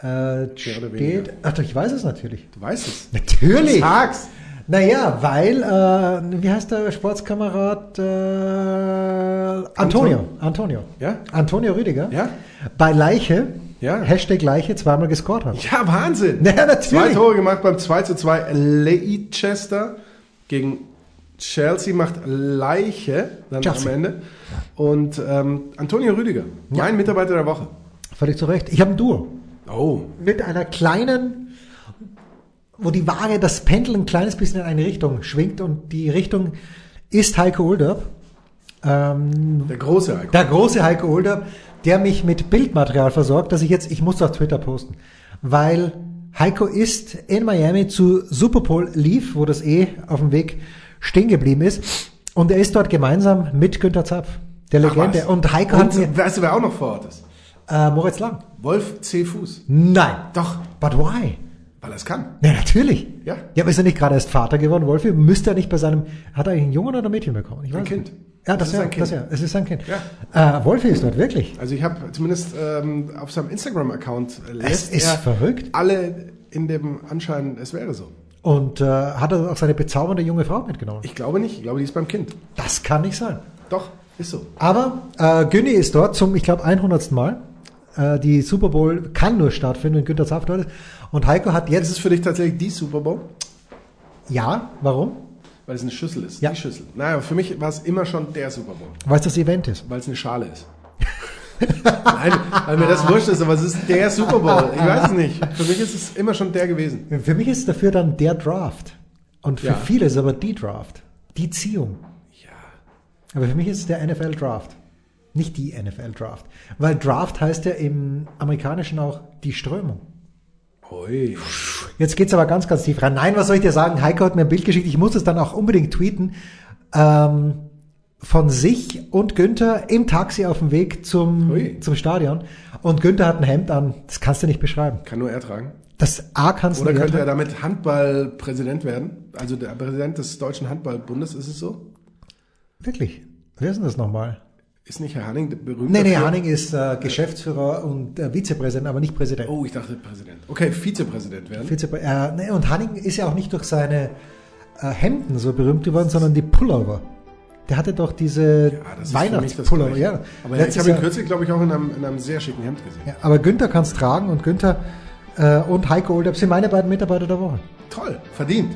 Äh, 0.01 0.57
steht. 0.57 1.33
Ach, 1.43 1.53
doch, 1.53 1.63
ich 1.63 1.75
weiß 1.75 1.91
es 1.91 2.03
natürlich. 2.03 2.47
Du 2.53 2.61
weißt 2.61 2.87
es. 2.87 3.09
Natürlich! 3.13 3.79
Sag's! 3.81 4.27
Naja, 4.67 5.17
weil, 5.21 5.61
äh, 5.63 6.41
wie 6.41 6.49
heißt 6.49 6.71
der 6.71 6.91
Sportskamerad? 6.91 7.99
Äh, 7.99 9.69
Antonio. 9.75 10.27
Antonio. 10.39 10.83
Ja? 10.99 11.17
Antonio 11.31 11.73
Rüdiger. 11.73 12.09
Ja? 12.11 12.29
Bei 12.77 12.91
Leiche, 12.91 13.47
Ja. 13.81 13.99
Hashtag 14.01 14.41
Leiche, 14.41 14.75
zweimal 14.75 15.07
gescored 15.07 15.43
hat. 15.45 15.63
Ja, 15.63 15.85
Wahnsinn! 15.87 16.39
Ja, 16.43 16.65
natürlich. 16.65 16.87
Zwei 16.89 17.13
Tore 17.13 17.35
gemacht 17.35 17.61
beim 17.63 17.77
2 17.77 18.03
zu 18.03 18.15
2 18.15 18.51
Leicester 18.53 19.95
gegen 20.47 20.77
Chelsea 21.39 21.93
macht 21.95 22.15
Leiche 22.25 23.29
dann 23.49 23.61
Chelsea. 23.63 23.89
am 23.89 23.95
Ende. 23.95 24.21
Und 24.75 25.19
ähm, 25.27 25.61
Antonio 25.77 26.13
Rüdiger, 26.13 26.43
mein 26.69 26.95
Mitarbeiter 26.95 27.33
der 27.33 27.45
Woche. 27.47 27.67
Völlig 28.15 28.37
zu 28.37 28.45
Recht. 28.45 28.69
Ich 28.71 28.79
habe 28.81 28.91
ein 28.91 28.97
Duo. 28.97 29.27
Oh, 29.67 30.01
Mit 30.23 30.41
einer 30.43 30.65
kleinen, 30.65 31.55
wo 32.77 32.91
die 32.91 33.07
Waage, 33.07 33.39
das 33.39 33.61
Pendel 33.61 33.95
ein 33.95 34.05
kleines 34.05 34.35
bisschen 34.35 34.59
in 34.61 34.65
eine 34.67 34.85
Richtung 34.85 35.23
schwingt 35.23 35.61
und 35.61 35.91
die 35.91 36.09
Richtung 36.09 36.53
ist 37.09 37.37
Heiko 37.37 37.63
Olderb. 37.63 38.03
Ähm, 38.83 39.67
der 39.67 39.77
große 39.77 40.17
Heiko. 40.17 40.31
Der 40.31 40.45
große 40.45 40.83
Heiko 40.83 41.07
Older, 41.07 41.43
der 41.85 41.99
mich 41.99 42.23
mit 42.23 42.49
Bildmaterial 42.49 43.11
versorgt, 43.11 43.51
dass 43.51 43.61
ich 43.61 43.69
jetzt, 43.69 43.91
ich 43.91 44.01
muss 44.01 44.21
auf 44.21 44.31
Twitter 44.31 44.57
posten, 44.57 44.95
weil 45.41 45.93
Heiko 46.37 46.65
ist 46.65 47.15
in 47.27 47.43
Miami 47.45 47.87
zu 47.87 48.23
Superpole 48.25 48.91
Leaf, 48.93 49.35
wo 49.35 49.45
das 49.45 49.61
eh 49.63 49.87
auf 50.07 50.19
dem 50.19 50.31
Weg 50.31 50.61
stehen 50.99 51.27
geblieben 51.27 51.61
ist, 51.61 52.11
und 52.33 52.49
er 52.51 52.57
ist 52.57 52.75
dort 52.75 52.89
gemeinsam 52.89 53.49
mit 53.53 53.81
Günter 53.81 54.05
Zapf, 54.05 54.29
der 54.71 54.79
Legende. 54.79 55.27
Und 55.27 55.51
Heiko 55.51 55.77
hat 55.77 55.95
mir, 55.95 56.07
Und 56.07 56.17
weißt 56.17 56.37
du, 56.37 56.41
wer 56.41 56.55
auch 56.55 56.61
noch 56.61 56.71
vor 56.73 56.93
Ort 56.93 57.05
ist? 57.05 57.23
äh, 57.69 57.89
Moritz 57.89 58.19
Lang. 58.19 58.39
Wolf 58.61 59.01
C. 59.01 59.25
Fuß. 59.25 59.63
Nein. 59.67 60.15
Doch, 60.33 60.57
But 60.79 60.97
why? 60.97 61.37
weil 61.81 61.91
er 61.91 61.95
es 61.95 62.05
kann. 62.05 62.25
Ja, 62.43 62.53
natürlich. 62.53 63.07
Ja. 63.25 63.35
Ja, 63.55 63.63
aber 63.63 63.71
ist 63.71 63.77
er 63.79 63.83
nicht 63.83 63.97
gerade 63.97 64.13
erst 64.15 64.29
Vater 64.29 64.57
geworden, 64.59 64.85
Wolfi? 64.85 65.11
Müsste 65.11 65.49
er 65.49 65.55
nicht 65.55 65.67
bei 65.69 65.77
seinem, 65.77 66.03
hat 66.33 66.45
er 66.45 66.53
eigentlich 66.53 66.63
einen 66.65 66.73
Jungen 66.73 66.95
oder 66.95 67.03
ein 67.07 67.11
Mädchen 67.11 67.33
bekommen? 67.33 67.63
Ich 67.65 67.73
Ein 67.73 67.81
weiß 67.81 67.87
Kind. 67.87 68.03
nicht. 68.11 68.13
Ja, 68.47 68.57
das, 68.57 68.57
Das 68.57 68.67
ist 68.69 68.73
ja, 68.73 68.81
ein 68.81 68.89
Kind. 68.89 69.01
das 69.03 69.11
ja, 69.11 69.23
es 69.29 69.41
ist 69.41 69.51
sein 69.51 69.65
Kind. 69.65 69.81
Ja. 70.33 70.59
Äh, 70.59 70.65
Wolfi 70.65 70.87
ist 70.87 71.03
dort, 71.03 71.17
wirklich. 71.17 71.55
Also 71.59 71.75
ich 71.75 71.83
habe 71.83 72.11
zumindest 72.11 72.55
ähm, 72.59 73.11
auf 73.19 73.31
seinem 73.31 73.49
Instagram-Account 73.51 74.41
äh, 74.49 74.53
lässt 74.53 74.91
ist 74.93 75.05
er 75.07 75.17
verrückt. 75.17 75.69
alle 75.73 76.29
in 76.49 76.67
dem 76.67 77.01
Anschein, 77.09 77.57
es 77.61 77.73
wäre 77.73 77.93
so. 77.93 78.11
Und 78.41 78.81
äh, 78.81 78.85
hat 78.85 79.31
er 79.31 79.51
auch 79.51 79.57
seine 79.57 79.75
bezaubernde 79.75 80.23
junge 80.23 80.43
Frau 80.45 80.63
mitgenommen? 80.63 81.01
Ich 81.03 81.13
glaube 81.13 81.39
nicht. 81.39 81.57
Ich 81.57 81.61
glaube, 81.63 81.77
die 81.79 81.85
ist 81.85 81.93
beim 81.93 82.07
Kind. 82.07 82.35
Das 82.55 82.81
kann 82.81 83.01
nicht 83.03 83.15
sein. 83.15 83.37
Doch, 83.69 83.89
ist 84.17 84.31
so. 84.31 84.47
Aber 84.57 85.03
äh, 85.19 85.45
Günni 85.45 85.69
ist 85.69 85.93
dort 85.93 86.15
zum, 86.15 86.35
ich 86.35 86.41
glaube, 86.41 86.63
100. 86.63 87.11
Mal. 87.11 87.41
Äh, 87.95 88.19
die 88.19 88.41
Super 88.41 88.69
Bowl 88.69 89.11
kann 89.13 89.37
nur 89.37 89.51
stattfinden, 89.51 89.97
wenn 89.99 90.05
Günther 90.05 90.25
Zapf 90.25 90.45
dort 90.45 90.61
ist. 90.61 90.69
Und 91.11 91.27
Heiko 91.27 91.53
hat 91.53 91.65
Ist 91.69 91.73
jetzt, 91.73 91.91
es 91.91 91.97
für 91.99 92.09
dich 92.09 92.21
tatsächlich 92.21 92.57
die 92.57 92.69
Super 92.71 93.01
Bowl? 93.01 93.19
ja, 94.29 94.71
warum? 94.81 95.11
Weil 95.71 95.77
es 95.77 95.83
eine 95.83 95.91
Schüssel 95.91 96.25
ist. 96.25 96.41
Ja. 96.41 96.49
Die 96.49 96.57
Schüssel. 96.57 96.85
Naja, 96.95 97.21
für 97.21 97.33
mich 97.33 97.57
war 97.61 97.69
es 97.69 97.79
immer 97.79 98.03
schon 98.05 98.33
der 98.33 98.51
Super 98.51 98.73
Bowl. 98.73 98.89
Weil 99.05 99.19
es 99.19 99.23
das 99.23 99.37
Event 99.37 99.69
ist. 99.69 99.89
Weil 99.89 99.99
es 100.01 100.07
eine 100.07 100.17
Schale 100.17 100.47
ist. 100.47 100.67
Nein, 101.85 102.33
weil 102.65 102.75
mir 102.75 102.87
das 102.87 103.07
wurscht 103.07 103.29
ist, 103.29 103.41
aber 103.41 103.53
es 103.53 103.61
ist 103.61 103.77
der 103.87 104.09
Super 104.09 104.39
Bowl. 104.39 104.69
Ich 104.75 104.81
weiß 104.81 105.05
es 105.05 105.11
nicht. 105.13 105.45
Für 105.55 105.63
mich 105.63 105.79
ist 105.79 105.95
es 105.95 106.17
immer 106.17 106.33
schon 106.33 106.51
der 106.51 106.67
gewesen. 106.67 107.05
Für 107.23 107.33
mich 107.35 107.47
ist 107.47 107.59
es 107.59 107.65
dafür 107.67 107.91
dann 107.91 108.17
der 108.17 108.33
Draft. 108.33 108.97
Und 109.43 109.61
für 109.61 109.67
Ja. 109.67 109.73
viele 109.75 110.07
ist 110.07 110.11
es 110.11 110.17
aber 110.17 110.33
die 110.33 110.53
Draft. 110.53 111.03
Die 111.37 111.49
Ziehung. 111.49 111.99
Ja. 112.43 112.49
Aber 113.33 113.47
für 113.47 113.55
mich 113.55 113.67
ist 113.69 113.77
es 113.79 113.87
der 113.87 114.05
NFL 114.05 114.31
Draft. 114.31 114.75
Nicht 115.33 115.55
die 115.55 115.71
NFL 115.71 116.11
Draft. 116.11 116.45
Weil 116.79 116.95
Draft 116.97 117.39
heißt 117.39 117.63
ja 117.63 117.71
im 117.71 118.27
Amerikanischen 118.39 118.99
auch 118.99 119.21
die 119.45 119.53
Strömung. 119.53 120.01
Ui. 120.91 121.37
Jetzt 121.97 122.15
geht's 122.15 122.33
aber 122.33 122.45
ganz, 122.45 122.67
ganz 122.67 122.83
tief 122.83 123.01
rein. 123.01 123.13
Nein, 123.13 123.35
was 123.35 123.47
soll 123.47 123.55
ich 123.55 123.61
dir 123.61 123.71
sagen? 123.71 124.01
Heiko 124.01 124.25
hat 124.25 124.35
mir 124.35 124.41
ein 124.41 124.49
Bild 124.49 124.65
geschickt. 124.65 124.87
Ich 124.87 124.97
muss 124.97 125.15
es 125.15 125.23
dann 125.23 125.39
auch 125.39 125.53
unbedingt 125.53 125.93
tweeten. 125.93 126.33
Ähm, 126.93 127.69
von 128.19 128.49
sich 128.49 129.11
und 129.11 129.35
Günther 129.35 129.89
im 129.89 130.05
Taxi 130.05 130.45
auf 130.45 130.59
dem 130.59 130.71
Weg 130.71 131.05
zum, 131.05 131.81
zum 131.81 131.95
Stadion. 131.95 132.43
Und 132.81 133.01
Günther 133.01 133.25
hat 133.25 133.37
ein 133.37 133.43
Hemd 133.43 133.71
an, 133.71 133.95
das 134.05 134.19
kannst 134.19 134.43
du 134.43 134.47
nicht 134.47 134.59
beschreiben. 134.59 134.99
Kann 135.05 135.19
nur 135.19 135.31
er 135.31 135.39
tragen. 135.39 135.71
Das 135.97 136.35
A 136.35 136.53
kannst 136.53 136.81
Oder 136.81 136.93
du 136.93 136.99
könnte 136.99 137.19
er 137.19 137.25
damit 137.25 137.61
Handballpräsident 137.61 138.83
werden? 138.83 139.31
Also 139.37 139.55
der 139.55 139.69
Präsident 139.69 140.17
des 140.17 140.37
Deutschen 140.39 140.69
Handballbundes, 140.69 141.33
ist 141.33 141.47
es 141.47 141.59
so? 141.59 141.93
Wirklich? 142.79 143.21
Wer 143.57 143.71
ist 143.71 143.77
denn 143.77 143.85
das 143.85 143.97
nochmal? 143.97 144.41
Ist 144.85 144.99
nicht 144.99 145.13
Herr 145.15 145.27
Hanning 145.27 145.49
berühmt? 145.63 145.91
Nee, 145.91 146.01
nee, 146.01 146.13
dafür? 146.13 146.27
Hanning 146.27 146.43
ist 146.45 146.73
äh, 146.73 146.97
Geschäftsführer 146.99 147.83
und 147.83 148.17
äh, 148.19 148.33
Vizepräsident, 148.33 148.87
aber 148.87 148.99
nicht 148.99 149.15
Präsident. 149.15 149.47
Oh, 149.47 149.63
ich 149.63 149.71
dachte 149.71 149.93
Präsident. 149.93 150.39
Okay, 150.47 150.71
Vizepräsident 150.71 151.49
werden. 151.51 151.69
Vizeprä 151.69 151.99
äh, 151.99 152.31
nee, 152.35 152.49
und 152.49 152.67
Hanning 152.67 152.95
ist 152.95 153.17
ja 153.17 153.27
auch 153.27 153.35
nicht 153.35 153.53
durch 153.53 153.63
seine 153.63 154.09
äh, 154.81 154.89
Hemden 154.89 155.37
so 155.37 155.53
berühmt 155.53 155.83
geworden, 155.83 156.09
sondern 156.09 156.33
die 156.33 156.41
Pullover. 156.41 156.99
Der 157.69 157.77
hatte 157.77 157.93
doch 157.93 158.11
diese 158.11 158.73
Ja, 158.73 159.13
Weihnachtspullover. 159.13 159.95
Ja. 159.97 160.19
Aber 160.43 160.57
ja, 160.57 160.65
ich 160.65 160.77
habe 160.79 160.89
ihn 160.89 160.99
kürzlich, 160.99 161.27
glaube 161.27 161.43
ich, 161.43 161.51
auch 161.51 161.61
in 161.61 161.71
einem, 161.71 161.91
in 161.95 162.03
einem 162.03 162.17
sehr 162.17 162.39
schicken 162.39 162.63
Hemd 162.63 162.83
gesehen. 162.83 163.01
ja, 163.05 163.15
aber 163.21 163.37
Günther 163.37 163.67
kann 163.67 163.83
es 163.83 163.93
tragen 163.93 164.29
und 164.29 164.41
Günther 164.41 164.77
äh, 165.37 165.57
und 165.59 165.87
Heiko 165.89 166.15
Olderb 166.15 166.35
sind 166.35 166.49
meine 166.49 166.67
beiden 166.67 166.89
Mitarbeiter 166.89 167.27
der 167.27 167.39
Woche. 167.39 167.59
Toll, 167.91 168.19
verdient. 168.33 168.75